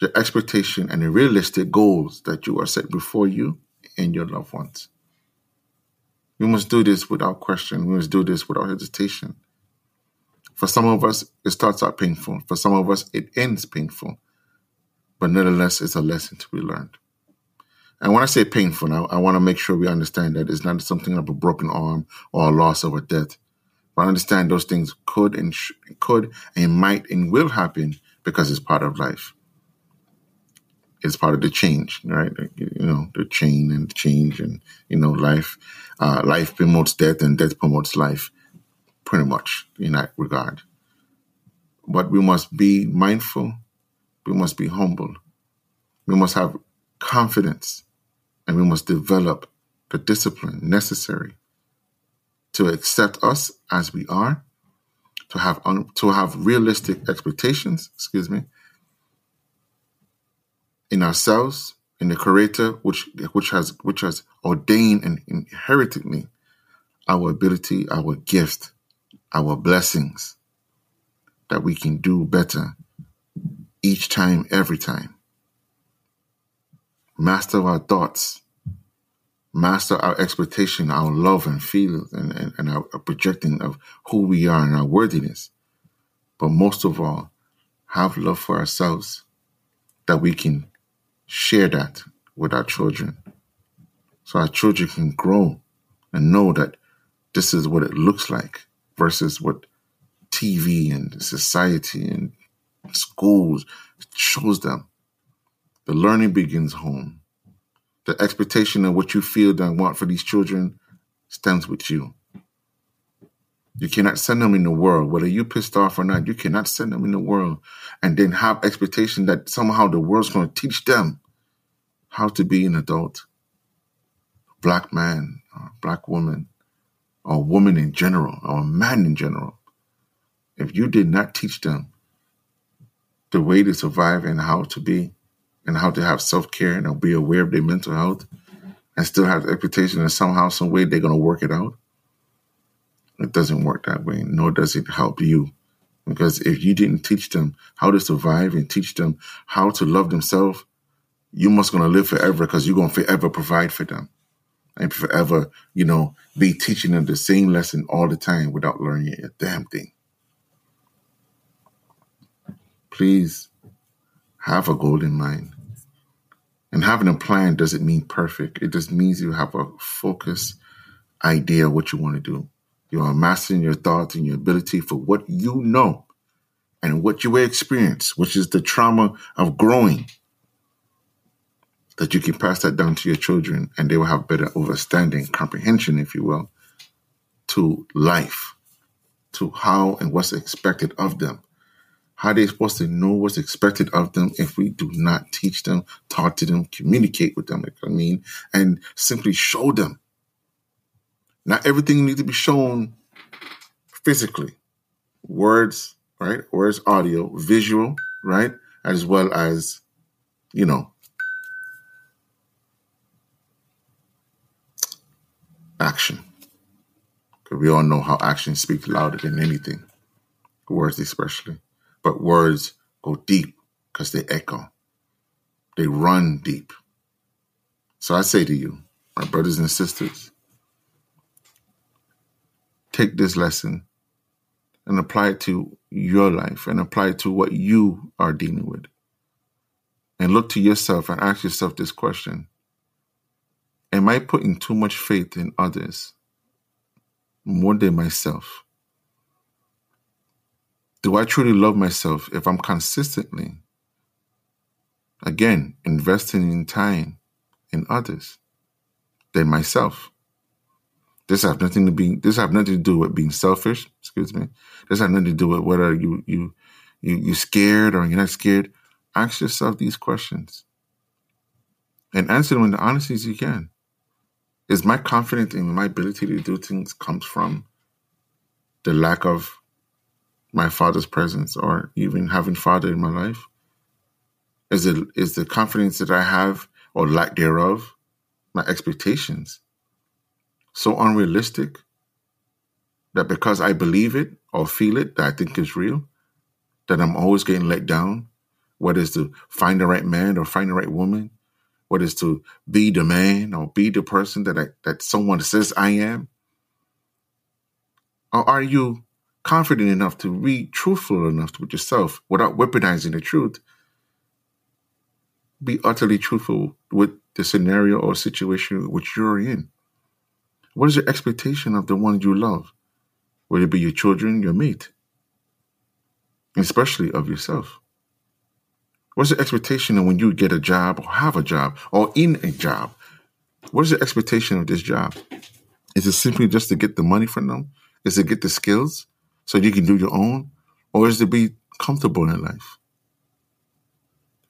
the 0.00 0.16
expectation 0.16 0.90
and 0.90 1.02
the 1.02 1.10
realistic 1.10 1.70
goals 1.70 2.22
that 2.22 2.46
you 2.46 2.58
are 2.60 2.66
set 2.66 2.90
before 2.90 3.26
you 3.26 3.58
and 3.96 4.14
your 4.14 4.26
loved 4.26 4.52
ones. 4.52 4.88
We 6.38 6.46
must 6.46 6.68
do 6.68 6.82
this 6.82 7.08
without 7.08 7.40
question. 7.40 7.86
We 7.86 7.96
must 7.96 8.10
do 8.10 8.24
this 8.24 8.48
without 8.48 8.68
hesitation. 8.68 9.36
For 10.54 10.66
some 10.66 10.86
of 10.86 11.04
us, 11.04 11.24
it 11.44 11.50
starts 11.50 11.82
out 11.82 11.98
painful. 11.98 12.40
For 12.46 12.56
some 12.56 12.74
of 12.74 12.90
us, 12.90 13.08
it 13.12 13.36
ends 13.36 13.64
painful. 13.64 14.18
But 15.18 15.30
nevertheless, 15.30 15.80
it's 15.80 15.94
a 15.94 16.00
lesson 16.00 16.38
to 16.38 16.48
be 16.50 16.58
learned. 16.58 16.96
And 18.00 18.12
when 18.12 18.22
I 18.22 18.26
say 18.26 18.44
painful, 18.44 18.88
now 18.88 19.06
I 19.06 19.18
want 19.18 19.36
to 19.36 19.40
make 19.40 19.58
sure 19.58 19.76
we 19.76 19.88
understand 19.88 20.36
that 20.36 20.50
it's 20.50 20.64
not 20.64 20.82
something 20.82 21.16
of 21.16 21.28
a 21.28 21.32
broken 21.32 21.70
arm 21.70 22.06
or 22.32 22.48
a 22.48 22.52
loss 22.52 22.84
of 22.84 22.94
a 22.94 23.00
death. 23.00 23.38
But 23.94 24.02
I 24.02 24.08
understand 24.08 24.50
those 24.50 24.64
things 24.64 24.94
could 25.06 25.36
and 25.36 25.54
sh- 25.54 25.72
could 26.00 26.32
and 26.56 26.72
might 26.72 27.08
and 27.10 27.32
will 27.32 27.48
happen 27.48 27.94
because 28.24 28.50
it's 28.50 28.60
part 28.60 28.82
of 28.82 28.98
life. 28.98 29.34
It's 31.04 31.16
part 31.16 31.34
of 31.34 31.42
the 31.42 31.50
change, 31.50 32.02
right? 32.04 32.32
You 32.56 32.86
know, 32.86 33.08
the 33.14 33.26
chain 33.26 33.72
and 33.72 33.94
change, 33.94 34.40
and 34.40 34.62
you 34.88 34.98
know, 34.98 35.12
life. 35.12 35.58
Uh, 36.00 36.22
life 36.24 36.56
promotes 36.56 36.94
death, 36.94 37.22
and 37.22 37.38
death 37.38 37.58
promotes 37.60 37.96
life 37.96 38.30
pretty 39.04 39.26
much 39.26 39.68
in 39.78 39.92
that 39.92 40.12
regard. 40.18 40.62
But 41.88 42.10
we 42.10 42.20
must 42.22 42.56
be 42.56 42.86
mindful, 42.86 43.54
we 44.26 44.34
must 44.34 44.56
be 44.58 44.68
humble, 44.68 45.14
We 46.06 46.16
must 46.16 46.34
have 46.34 46.56
confidence 47.00 47.84
and 48.46 48.56
we 48.56 48.64
must 48.64 48.86
develop 48.86 49.50
the 49.90 49.98
discipline 49.98 50.60
necessary 50.62 51.34
to 52.54 52.68
accept 52.68 53.18
us 53.22 53.52
as 53.70 53.92
we 53.94 54.06
are, 54.08 54.44
to 55.30 55.38
have 55.38 55.60
un- 55.64 55.90
to 55.96 56.12
have 56.12 56.46
realistic 56.46 57.08
expectations, 57.08 57.90
excuse 57.94 58.30
me, 58.30 58.44
in 60.90 61.02
ourselves, 61.02 61.74
in 62.00 62.08
the 62.08 62.16
Creator, 62.16 62.72
which 62.82 63.08
which 63.32 63.50
has 63.50 63.72
which 63.82 64.02
has 64.02 64.22
ordained 64.44 65.04
and 65.04 65.20
inherited 65.26 66.04
me 66.04 66.26
our 67.08 67.30
ability, 67.30 67.88
our 67.90 68.16
gift, 68.16 68.72
our 69.32 69.56
blessings, 69.56 70.36
that 71.50 71.62
we 71.62 71.74
can 71.74 71.98
do 71.98 72.24
better 72.24 72.76
each 73.82 74.08
time, 74.08 74.46
every 74.50 74.78
time. 74.78 75.14
Master 77.18 77.62
our 77.62 77.78
thoughts, 77.78 78.40
master 79.52 79.96
our 79.96 80.18
expectation, 80.20 80.90
our 80.90 81.12
love 81.12 81.46
and 81.46 81.62
feelings, 81.62 82.12
and, 82.12 82.32
and, 82.32 82.52
and 82.58 82.70
our 82.70 82.82
projecting 82.82 83.62
of 83.62 83.78
who 84.08 84.26
we 84.26 84.48
are 84.48 84.64
and 84.64 84.74
our 84.74 84.84
worthiness. 84.84 85.50
But 86.38 86.48
most 86.48 86.84
of 86.84 87.00
all, 87.00 87.30
have 87.88 88.16
love 88.16 88.38
for 88.38 88.58
ourselves 88.58 89.22
that 90.06 90.16
we 90.18 90.34
can 90.34 90.66
share 91.26 91.68
that 91.68 92.02
with 92.36 92.52
our 92.52 92.64
children. 92.64 93.16
So 94.24 94.38
our 94.38 94.48
children 94.48 94.88
can 94.88 95.10
grow 95.12 95.60
and 96.12 96.32
know 96.32 96.52
that 96.52 96.76
this 97.34 97.52
is 97.52 97.68
what 97.68 97.82
it 97.82 97.94
looks 97.94 98.30
like 98.30 98.66
versus 98.96 99.40
what 99.40 99.66
TV 100.30 100.94
and 100.94 101.22
society 101.22 102.08
and 102.08 102.32
schools 102.92 103.66
shows 104.14 104.60
them. 104.60 104.88
The 105.86 105.94
learning 105.94 106.32
begins 106.32 106.72
home 106.74 107.20
the 108.04 108.20
expectation 108.20 108.84
of 108.84 108.94
what 108.94 109.14
you 109.14 109.22
feel 109.22 109.60
and 109.62 109.78
want 109.78 109.96
for 109.96 110.06
these 110.06 110.22
children 110.22 110.78
stands 111.28 111.66
with 111.66 111.90
you. 111.90 112.14
You 113.76 113.88
cannot 113.88 114.18
send 114.18 114.40
them 114.40 114.54
in 114.54 114.62
the 114.62 114.70
world, 114.70 115.10
whether 115.10 115.26
you 115.26 115.44
pissed 115.44 115.76
off 115.76 115.98
or 115.98 116.04
not. 116.04 116.26
You 116.26 116.34
cannot 116.34 116.68
send 116.68 116.92
them 116.92 117.04
in 117.04 117.10
the 117.10 117.18
world 117.18 117.58
and 118.02 118.16
then 118.16 118.32
have 118.32 118.64
expectation 118.64 119.26
that 119.26 119.48
somehow 119.48 119.88
the 119.88 119.98
world's 119.98 120.30
going 120.30 120.48
to 120.48 120.60
teach 120.60 120.84
them 120.84 121.20
how 122.08 122.28
to 122.28 122.44
be 122.44 122.64
an 122.64 122.76
adult, 122.76 123.26
black 124.60 124.92
man, 124.92 125.42
or 125.56 125.72
black 125.80 126.06
woman, 126.06 126.48
or 127.24 127.42
woman 127.42 127.76
in 127.76 127.92
general, 127.92 128.38
or 128.44 128.62
man 128.62 129.04
in 129.04 129.16
general. 129.16 129.58
If 130.56 130.76
you 130.76 130.86
did 130.88 131.08
not 131.08 131.34
teach 131.34 131.60
them 131.60 131.92
the 133.32 133.40
way 133.40 133.64
to 133.64 133.74
survive 133.74 134.24
and 134.24 134.40
how 134.40 134.62
to 134.62 134.80
be, 134.80 135.14
and 135.66 135.76
how 135.76 135.90
to 135.90 136.02
have 136.02 136.20
self 136.20 136.50
care 136.50 136.74
and 136.74 137.00
be 137.00 137.12
aware 137.12 137.42
of 137.42 137.50
their 137.50 137.62
mental 137.62 137.94
health 137.94 138.26
and 138.96 139.06
still 139.06 139.24
have 139.24 139.44
the 139.44 139.52
expectation 139.52 140.02
that 140.02 140.10
somehow, 140.10 140.48
some 140.48 140.70
way 140.70 140.84
they're 140.84 141.00
going 141.00 141.12
to 141.12 141.18
work 141.18 141.42
it 141.42 141.50
out. 141.50 141.74
It 143.18 143.32
doesn't 143.32 143.64
work 143.64 143.86
that 143.86 144.04
way, 144.04 144.22
nor 144.24 144.50
does 144.50 144.76
it 144.76 144.90
help 144.90 145.20
you. 145.20 145.50
Because 146.06 146.40
if 146.40 146.62
you 146.62 146.74
didn't 146.74 147.00
teach 147.00 147.30
them 147.30 147.56
how 147.76 147.90
to 147.90 148.00
survive 148.00 148.54
and 148.54 148.68
teach 148.68 148.94
them 148.94 149.18
how 149.46 149.70
to 149.70 149.84
love 149.84 150.10
themselves, 150.10 150.64
you 151.32 151.50
must 151.50 151.72
to 151.72 151.88
live 151.88 152.08
forever 152.08 152.46
because 152.46 152.66
you're 152.66 152.88
to 152.88 152.94
forever 152.94 153.30
provide 153.30 153.72
for 153.72 153.84
them 153.84 154.08
and 154.76 154.92
forever, 154.92 155.50
you 155.72 155.84
know, 155.84 156.14
be 156.36 156.52
teaching 156.52 156.92
them 156.92 157.06
the 157.06 157.16
same 157.16 157.48
lesson 157.48 157.86
all 157.88 158.08
the 158.08 158.16
time 158.16 158.52
without 158.52 158.80
learning 158.80 159.14
a 159.22 159.28
damn 159.38 159.64
thing. 159.64 159.92
Please 162.90 163.48
have 164.38 164.68
a 164.68 164.74
goal 164.74 165.02
in 165.02 165.12
mind. 165.12 165.52
And 166.70 166.84
having 166.84 167.08
a 167.08 167.14
plan 167.14 167.54
doesn't 167.54 167.84
mean 167.84 168.02
perfect. 168.02 168.60
It 168.60 168.72
just 168.72 168.90
means 168.90 169.20
you 169.20 169.32
have 169.32 169.54
a 169.54 169.66
focused 169.78 170.56
idea 171.24 171.70
what 171.70 171.92
you 171.92 171.98
want 171.98 172.16
to 172.16 172.20
do. 172.20 172.48
You 172.94 173.02
are 173.02 173.12
mastering 173.12 173.60
your 173.60 173.74
thoughts 173.74 174.14
and 174.14 174.24
your 174.24 174.36
ability 174.36 174.78
for 174.78 174.94
what 174.94 175.28
you 175.28 175.56
know 175.56 176.06
and 176.80 177.02
what 177.02 177.24
you 177.24 177.36
experience, 177.38 178.16
which 178.16 178.36
is 178.36 178.50
the 178.50 178.60
trauma 178.60 179.14
of 179.36 179.58
growing. 179.58 180.06
That 181.96 182.14
you 182.14 182.20
can 182.20 182.38
pass 182.38 182.62
that 182.62 182.76
down 182.76 182.94
to 182.94 183.08
your 183.08 183.16
children 183.16 183.70
and 183.76 183.90
they 183.90 183.96
will 183.96 184.04
have 184.04 184.28
better 184.28 184.48
understanding, 184.56 185.26
comprehension, 185.26 185.98
if 185.98 186.14
you 186.14 186.22
will, 186.22 186.52
to 187.48 187.84
life, 187.96 188.54
to 189.32 189.50
how 189.50 189.96
and 189.96 190.12
what's 190.12 190.32
expected 190.32 190.94
of 190.96 191.18
them 191.18 191.42
how 192.14 192.30
are 192.30 192.34
they 192.34 192.46
supposed 192.46 192.78
to 192.78 192.86
know 192.86 193.10
what's 193.10 193.38
expected 193.38 193.90
of 193.92 194.12
them 194.12 194.30
if 194.38 194.56
we 194.56 194.70
do 194.70 194.88
not 194.94 195.32
teach 195.32 195.64
them, 195.64 195.84
talk 196.08 196.36
to 196.36 196.46
them, 196.46 196.64
communicate 196.66 197.36
with 197.36 197.48
them? 197.48 197.64
I 197.84 197.88
mean, 197.88 198.24
and 198.52 198.80
simply 198.94 199.32
show 199.32 199.72
them. 199.72 199.98
Not 201.46 201.66
everything 201.66 202.06
needs 202.06 202.20
to 202.20 202.24
be 202.24 202.32
shown 202.32 202.94
physically. 204.04 204.54
Words, 205.26 205.94
right? 206.20 206.40
Words, 206.52 206.80
audio, 206.86 207.30
visual, 207.36 207.96
right? 208.22 208.52
As 208.84 209.04
well 209.04 209.32
as, 209.32 209.80
you 210.52 210.64
know, 210.64 210.90
action. 215.80 216.24
Because 217.42 217.58
we 217.58 217.68
all 217.68 217.82
know 217.82 218.00
how 218.00 218.16
action 218.20 218.54
speaks 218.54 218.88
louder 218.88 219.18
than 219.18 219.38
anything, 219.38 219.84
words 220.68 220.98
especially. 220.98 221.58
But 222.02 222.22
words 222.22 222.74
go 223.02 223.16
deep 223.16 223.54
because 223.92 224.12
they 224.12 224.24
echo, 224.28 224.70
they 225.76 225.86
run 225.86 226.38
deep. 226.38 226.72
So 227.98 228.14
I 228.14 228.22
say 228.22 228.44
to 228.44 228.54
you, 228.54 228.78
my 229.16 229.24
brothers 229.24 229.58
and 229.58 229.70
sisters, 229.70 230.30
take 232.94 233.16
this 233.16 233.36
lesson 233.36 233.84
and 234.86 234.98
apply 234.98 235.30
it 235.30 235.40
to 235.40 235.76
your 235.90 236.30
life 236.30 236.66
and 236.66 236.78
apply 236.78 237.08
it 237.08 237.18
to 237.20 237.30
what 237.30 237.52
you 237.52 238.12
are 238.18 238.32
dealing 238.32 238.66
with. 238.66 238.86
And 240.20 240.32
look 240.32 240.48
to 240.50 240.60
yourself 240.60 241.08
and 241.08 241.20
ask 241.20 241.42
yourself 241.42 241.76
this 241.76 241.90
question 241.90 242.46
Am 243.92 244.08
I 244.08 244.18
putting 244.20 244.56
too 244.56 244.74
much 244.74 244.96
faith 244.96 245.36
in 245.36 245.52
others 245.58 246.12
more 247.44 247.74
than 247.74 247.96
myself? 247.96 248.64
Do 251.02 251.16
I 251.16 251.24
truly 251.24 251.52
love 251.52 251.76
myself 251.76 252.30
if 252.32 252.46
I'm 252.46 252.58
consistently, 252.58 253.58
again, 255.22 255.74
investing 255.84 256.50
in 256.50 256.64
time 256.64 257.18
in 257.72 257.86
others 257.90 258.38
than 259.32 259.48
myself? 259.48 260.10
This 261.28 261.42
has 261.42 261.58
nothing 261.60 261.86
to 261.86 261.92
be. 261.92 262.16
This 262.16 262.36
have 262.36 262.52
nothing 262.52 262.74
to 262.76 262.82
do 262.82 262.98
with 262.98 263.14
being 263.14 263.30
selfish. 263.30 263.88
Excuse 264.00 264.34
me. 264.34 264.48
This 264.88 265.00
has 265.00 265.08
nothing 265.08 265.24
to 265.26 265.32
do 265.32 265.48
with 265.48 265.60
whether 265.60 265.94
you 265.94 266.22
you 266.26 266.54
you 267.00 267.16
you 267.16 267.34
scared 267.34 267.94
or 267.94 268.06
you're 268.06 268.18
not 268.18 268.28
scared. 268.28 268.72
Ask 269.14 269.40
yourself 269.40 269.78
these 269.78 269.96
questions 269.96 270.64
and 272.14 272.30
answer 272.30 272.54
them 272.54 272.64
in 272.64 272.70
the 272.72 272.78
honesty 272.78 273.14
as 273.14 273.26
you 273.26 273.34
can. 273.36 273.70
Is 274.68 274.84
my 274.84 274.96
confidence 274.96 275.54
in 275.54 275.66
my 275.74 275.86
ability 275.86 276.26
to 276.26 276.40
do 276.40 276.56
things 276.56 276.92
comes 276.92 277.24
from 277.24 277.66
the 278.84 278.92
lack 278.92 279.24
of 279.24 279.50
my 280.52 280.68
father's 280.68 281.06
presence 281.06 281.56
or 281.56 281.90
even 281.96 282.28
having 282.28 282.54
father 282.54 282.92
in 282.92 283.00
my 283.00 283.10
life? 283.10 283.44
Is 284.70 284.86
it 284.86 284.96
is 285.16 285.34
the 285.34 285.44
confidence 285.44 285.98
that 285.98 286.10
I 286.10 286.22
have 286.22 286.68
or 286.94 287.08
lack 287.08 287.36
thereof, 287.36 287.94
my 288.54 288.62
expectations, 288.62 289.60
so 290.74 290.98
unrealistic 290.98 291.78
that 293.14 293.28
because 293.28 293.60
I 293.60 293.72
believe 293.72 294.14
it 294.14 294.32
or 294.52 294.66
feel 294.66 294.98
it 294.98 295.16
that 295.16 295.26
I 295.26 295.36
think 295.36 295.56
is 295.56 295.76
real, 295.76 296.04
that 296.88 297.00
I'm 297.00 297.16
always 297.16 297.44
getting 297.44 297.68
let 297.68 297.86
down, 297.86 298.28
whether 298.78 299.00
it's 299.00 299.14
to 299.14 299.32
find 299.48 299.80
the 299.80 299.86
right 299.86 300.04
man 300.04 300.36
or 300.36 300.44
find 300.44 300.68
the 300.68 300.74
right 300.74 300.90
woman, 300.90 301.30
whether 301.88 302.04
it's 302.04 302.14
to 302.16 302.42
be 302.70 302.90
the 302.90 303.04
man 303.04 303.54
or 303.54 303.68
be 303.68 303.88
the 303.88 304.02
person 304.02 304.44
that 304.44 304.58
I, 304.58 304.66
that 304.84 305.00
someone 305.00 305.40
says 305.40 305.72
I 305.76 305.90
am? 305.90 306.28
Or 308.32 308.46
are 308.48 308.62
you 308.62 309.04
confident 309.44 309.90
enough 309.90 310.18
to 310.18 310.40
be 310.40 310.66
truthful 310.66 311.28
enough 311.28 311.60
with 311.60 311.72
yourself 311.72 312.20
without 312.28 312.56
weaponizing 312.56 313.12
the 313.12 313.20
truth, 313.20 313.60
be 315.62 315.78
utterly 315.84 316.18
truthful 316.18 316.76
with 316.90 317.10
the 317.34 317.44
scenario 317.44 317.98
or 317.98 318.14
situation 318.14 318.90
which 318.90 319.16
you're 319.16 319.38
in. 319.38 319.68
What 320.74 320.88
is 320.88 320.96
your 320.96 321.08
expectation 321.08 321.74
of 321.74 321.86
the 321.86 321.96
one 321.96 322.20
you 322.20 322.34
love? 322.34 322.72
Whether 323.48 323.64
it 323.64 323.70
be 323.70 323.80
your 323.80 323.92
children, 323.92 324.42
your 324.42 324.52
mate, 324.52 324.90
especially 326.56 327.10
of 327.12 327.28
yourself. 327.28 327.80
What's 329.14 329.30
the 329.30 329.40
expectation 329.40 329.98
of 329.98 330.06
when 330.06 330.18
you 330.18 330.32
get 330.34 330.52
a 330.52 330.60
job 330.60 331.00
or 331.00 331.08
have 331.08 331.36
a 331.36 331.42
job 331.42 331.78
or 331.92 332.12
in 332.16 332.36
a 332.44 332.50
job? 332.50 332.94
What 333.70 333.82
is 333.82 333.90
the 333.90 334.00
expectation 334.02 334.58
of 334.58 334.66
this 334.66 334.82
job? 334.82 335.14
Is 335.96 336.06
it 336.06 336.12
simply 336.12 336.48
just 336.48 336.68
to 336.70 336.76
get 336.76 336.96
the 336.96 337.02
money 337.02 337.26
from 337.26 337.46
them? 337.46 337.70
Is 338.04 338.18
it 338.18 338.26
get 338.26 338.42
the 338.42 338.48
skills? 338.48 339.06
so 339.46 339.58
you 339.58 339.70
can 339.70 339.84
do 339.84 339.96
your 339.96 340.12
own, 340.14 340.50
or 340.92 341.08
is 341.08 341.20
it 341.20 341.24
to 341.24 341.30
be 341.30 341.54
comfortable 341.78 342.28
in 342.28 342.42
life? 342.42 342.78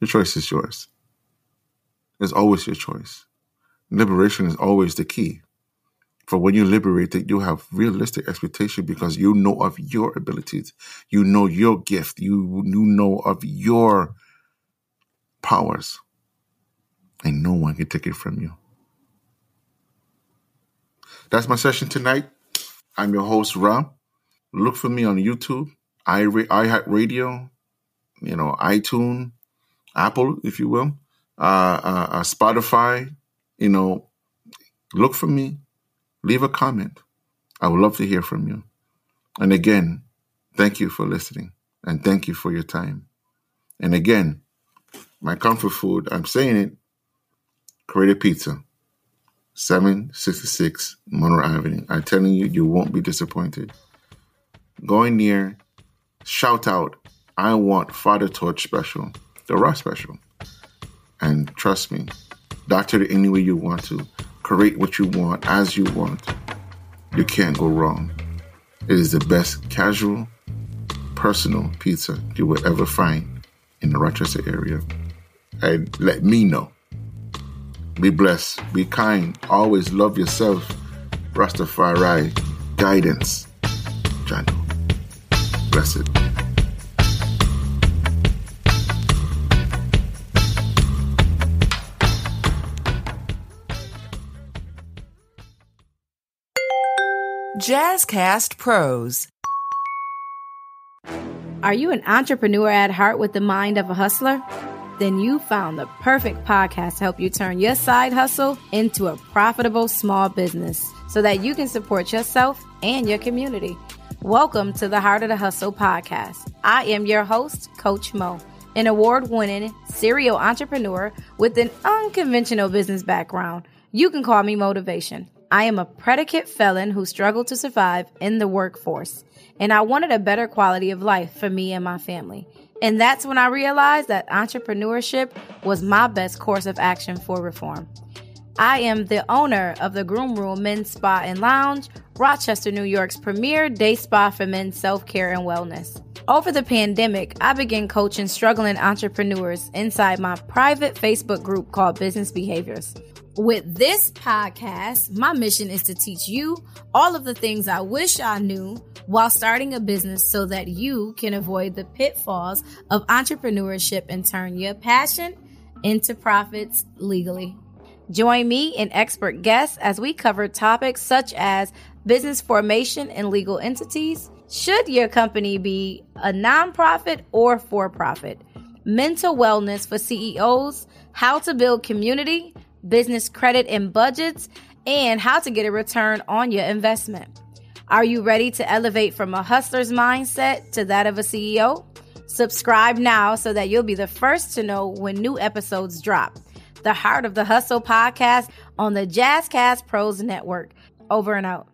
The 0.00 0.06
choice 0.06 0.36
is 0.36 0.50
yours. 0.50 0.88
It's 2.20 2.32
always 2.32 2.66
your 2.66 2.76
choice. 2.76 3.26
Liberation 3.90 4.46
is 4.46 4.56
always 4.56 4.94
the 4.94 5.04
key. 5.04 5.40
For 6.26 6.38
when 6.38 6.54
you're 6.54 6.64
liberated, 6.66 7.30
you 7.30 7.40
have 7.40 7.66
realistic 7.72 8.28
expectation 8.28 8.86
because 8.86 9.16
you 9.16 9.34
know 9.34 9.54
of 9.56 9.78
your 9.78 10.12
abilities. 10.16 10.72
You 11.10 11.24
know 11.24 11.46
your 11.46 11.80
gift. 11.82 12.20
You, 12.20 12.62
you 12.64 12.84
know 12.86 13.18
of 13.18 13.44
your 13.44 14.14
powers. 15.42 16.00
And 17.24 17.42
no 17.42 17.52
one 17.54 17.74
can 17.74 17.86
take 17.86 18.06
it 18.06 18.16
from 18.16 18.40
you. 18.40 18.54
That's 21.30 21.48
my 21.48 21.56
session 21.56 21.88
tonight. 21.88 22.26
I'm 22.96 23.12
your 23.12 23.24
host, 23.24 23.56
Ra. 23.56 23.90
Look 24.52 24.76
for 24.76 24.88
me 24.88 25.04
on 25.04 25.16
YouTube, 25.16 25.70
iHeartRadio, 26.06 27.50
you 28.22 28.36
know, 28.36 28.56
iTunes, 28.60 29.32
Apple, 29.96 30.38
if 30.44 30.60
you 30.60 30.68
will, 30.68 30.98
uh, 31.38 31.80
uh, 31.84 32.06
uh, 32.10 32.22
Spotify. 32.22 33.14
You 33.58 33.68
know, 33.70 34.08
look 34.94 35.14
for 35.14 35.26
me 35.26 35.58
leave 36.24 36.42
a 36.42 36.48
comment. 36.48 37.00
I 37.60 37.68
would 37.68 37.80
love 37.80 37.96
to 37.98 38.06
hear 38.06 38.22
from 38.22 38.48
you. 38.48 38.64
And 39.38 39.52
again, 39.52 40.02
thank 40.56 40.80
you 40.80 40.88
for 40.88 41.06
listening 41.06 41.52
and 41.84 42.02
thank 42.02 42.26
you 42.26 42.34
for 42.34 42.50
your 42.50 42.62
time. 42.62 43.06
And 43.78 43.94
again, 43.94 44.40
my 45.20 45.34
comfort 45.34 45.70
food, 45.70 46.08
I'm 46.10 46.24
saying 46.24 46.56
it, 46.56 46.72
Create 47.86 48.12
a 48.12 48.16
Pizza, 48.16 48.62
766 49.54 50.96
Monroe 51.06 51.44
Avenue. 51.44 51.84
I'm 51.88 52.02
telling 52.02 52.32
you, 52.32 52.46
you 52.46 52.64
won't 52.64 52.92
be 52.92 53.02
disappointed. 53.02 53.72
Going 54.86 55.16
near, 55.16 55.58
shout 56.24 56.66
out, 56.66 56.96
I 57.36 57.54
want 57.54 57.94
Fatha 57.94 58.28
Torch 58.28 58.62
special, 58.62 59.12
the 59.46 59.56
raw 59.56 59.74
special. 59.74 60.18
And 61.20 61.54
trust 61.56 61.92
me, 61.92 62.06
doctor 62.68 63.02
it 63.02 63.10
any 63.10 63.28
way 63.28 63.40
you 63.40 63.56
want 63.56 63.84
to 63.84 64.06
create 64.44 64.78
what 64.78 64.98
you 64.98 65.06
want 65.06 65.44
as 65.48 65.76
you 65.76 65.84
want. 65.94 66.22
You 67.16 67.24
can't 67.24 67.58
go 67.58 67.66
wrong. 67.66 68.12
It 68.82 68.98
is 69.00 69.10
the 69.10 69.18
best 69.20 69.68
casual, 69.70 70.28
personal 71.16 71.72
pizza 71.80 72.20
you 72.36 72.46
will 72.46 72.64
ever 72.66 72.86
find 72.86 73.44
in 73.80 73.90
the 73.90 73.98
Rochester 73.98 74.42
area. 74.46 74.80
And 75.62 75.98
let 75.98 76.22
me 76.22 76.44
know. 76.44 76.70
Be 77.94 78.10
blessed, 78.10 78.60
be 78.72 78.84
kind, 78.84 79.38
always 79.48 79.92
love 79.92 80.18
yourself. 80.18 80.68
Rastafari 81.32 82.30
guidance. 82.76 83.46
Jano. 84.26 84.54
Blessed. 85.70 86.23
Jazzcast 97.60 98.58
Pros. 98.58 99.28
Are 101.62 101.72
you 101.72 101.92
an 101.92 102.02
entrepreneur 102.04 102.68
at 102.68 102.90
heart 102.90 103.20
with 103.20 103.32
the 103.32 103.40
mind 103.40 103.78
of 103.78 103.88
a 103.88 103.94
hustler? 103.94 104.42
Then 104.98 105.20
you 105.20 105.38
found 105.38 105.78
the 105.78 105.86
perfect 106.00 106.44
podcast 106.44 106.98
to 106.98 107.04
help 107.04 107.20
you 107.20 107.30
turn 107.30 107.60
your 107.60 107.76
side 107.76 108.12
hustle 108.12 108.58
into 108.72 109.06
a 109.06 109.16
profitable 109.16 109.86
small 109.86 110.28
business 110.28 110.84
so 111.06 111.22
that 111.22 111.44
you 111.44 111.54
can 111.54 111.68
support 111.68 112.12
yourself 112.12 112.60
and 112.82 113.08
your 113.08 113.18
community. 113.18 113.78
Welcome 114.20 114.72
to 114.72 114.88
the 114.88 115.00
Heart 115.00 115.22
of 115.22 115.28
the 115.28 115.36
Hustle 115.36 115.72
podcast. 115.72 116.52
I 116.64 116.82
am 116.86 117.06
your 117.06 117.22
host, 117.22 117.70
Coach 117.78 118.14
Mo, 118.14 118.40
an 118.74 118.88
award 118.88 119.30
winning 119.30 119.72
serial 119.86 120.38
entrepreneur 120.38 121.12
with 121.38 121.56
an 121.56 121.70
unconventional 121.84 122.68
business 122.68 123.04
background. 123.04 123.68
You 123.92 124.10
can 124.10 124.24
call 124.24 124.42
me 124.42 124.56
Motivation. 124.56 125.30
I 125.54 125.62
am 125.66 125.78
a 125.78 125.84
predicate 125.84 126.48
felon 126.48 126.90
who 126.90 127.06
struggled 127.06 127.46
to 127.46 127.56
survive 127.56 128.08
in 128.20 128.38
the 128.38 128.48
workforce, 128.48 129.22
and 129.60 129.72
I 129.72 129.82
wanted 129.82 130.10
a 130.10 130.18
better 130.18 130.48
quality 130.48 130.90
of 130.90 131.00
life 131.00 131.32
for 131.38 131.48
me 131.48 131.72
and 131.72 131.84
my 131.84 131.96
family. 131.96 132.48
And 132.82 133.00
that's 133.00 133.24
when 133.24 133.38
I 133.38 133.46
realized 133.46 134.08
that 134.08 134.28
entrepreneurship 134.30 135.30
was 135.62 135.80
my 135.80 136.08
best 136.08 136.40
course 136.40 136.66
of 136.66 136.80
action 136.80 137.16
for 137.16 137.40
reform. 137.40 137.88
I 138.58 138.80
am 138.80 139.06
the 139.06 139.24
owner 139.30 139.76
of 139.80 139.92
the 139.92 140.02
Groom 140.02 140.34
Room 140.34 140.60
Men's 140.64 140.90
Spa 140.90 141.20
and 141.22 141.38
Lounge, 141.38 141.88
Rochester, 142.18 142.72
New 142.72 142.82
York's 142.82 143.16
premier 143.16 143.68
day 143.68 143.94
spa 143.94 144.30
for 144.30 144.46
men's 144.46 144.76
self 144.76 145.06
care 145.06 145.32
and 145.32 145.42
wellness. 145.42 146.02
Over 146.26 146.50
the 146.50 146.64
pandemic, 146.64 147.36
I 147.40 147.52
began 147.52 147.86
coaching 147.86 148.26
struggling 148.26 148.76
entrepreneurs 148.76 149.70
inside 149.72 150.18
my 150.18 150.34
private 150.34 150.96
Facebook 150.96 151.44
group 151.44 151.70
called 151.70 152.00
Business 152.00 152.32
Behaviors. 152.32 152.92
With 153.36 153.74
this 153.74 154.12
podcast, 154.12 155.10
my 155.10 155.32
mission 155.32 155.68
is 155.68 155.82
to 155.84 155.94
teach 155.94 156.28
you 156.28 156.56
all 156.94 157.16
of 157.16 157.24
the 157.24 157.34
things 157.34 157.66
I 157.66 157.80
wish 157.80 158.20
I 158.20 158.38
knew 158.38 158.76
while 159.06 159.28
starting 159.28 159.74
a 159.74 159.80
business 159.80 160.30
so 160.30 160.46
that 160.46 160.68
you 160.68 161.14
can 161.14 161.34
avoid 161.34 161.74
the 161.74 161.84
pitfalls 161.84 162.62
of 162.92 163.04
entrepreneurship 163.08 164.04
and 164.08 164.24
turn 164.24 164.56
your 164.56 164.74
passion 164.74 165.34
into 165.82 166.14
profits 166.14 166.84
legally. 166.98 167.56
Join 168.08 168.46
me 168.46 168.76
and 168.76 168.90
expert 168.92 169.42
guests 169.42 169.78
as 169.78 170.00
we 170.00 170.12
cover 170.12 170.46
topics 170.46 171.02
such 171.02 171.34
as 171.34 171.72
business 172.06 172.40
formation 172.40 173.10
and 173.10 173.30
legal 173.30 173.58
entities. 173.58 174.30
Should 174.48 174.88
your 174.88 175.08
company 175.08 175.58
be 175.58 176.04
a 176.14 176.32
nonprofit 176.32 177.22
or 177.32 177.58
for 177.58 177.90
profit? 177.90 178.40
Mental 178.84 179.36
wellness 179.36 179.88
for 179.88 179.98
CEOs, 179.98 180.86
how 181.10 181.40
to 181.40 181.54
build 181.54 181.82
community 181.82 182.54
business 182.88 183.28
credit 183.28 183.66
and 183.68 183.92
budgets, 183.92 184.48
and 184.86 185.20
how 185.20 185.40
to 185.40 185.50
get 185.50 185.66
a 185.66 185.72
return 185.72 186.22
on 186.28 186.52
your 186.52 186.64
investment. 186.64 187.40
Are 187.88 188.04
you 188.04 188.22
ready 188.22 188.50
to 188.52 188.70
elevate 188.70 189.14
from 189.14 189.34
a 189.34 189.42
hustler's 189.42 189.92
mindset 189.92 190.70
to 190.72 190.84
that 190.86 191.06
of 191.06 191.18
a 191.18 191.22
CEO? 191.22 191.84
Subscribe 192.26 192.96
now 192.96 193.34
so 193.34 193.52
that 193.52 193.68
you'll 193.68 193.82
be 193.82 193.94
the 193.94 194.06
first 194.06 194.54
to 194.54 194.62
know 194.62 194.88
when 194.88 195.16
new 195.16 195.38
episodes 195.38 196.00
drop. 196.00 196.38
The 196.82 196.94
Heart 196.94 197.24
of 197.24 197.34
the 197.34 197.44
Hustle 197.44 197.80
podcast 197.80 198.50
on 198.78 198.94
the 198.94 199.06
Jazzcast 199.06 199.86
Pros 199.86 200.22
Network. 200.22 200.72
Over 201.10 201.34
and 201.34 201.46
out. 201.46 201.73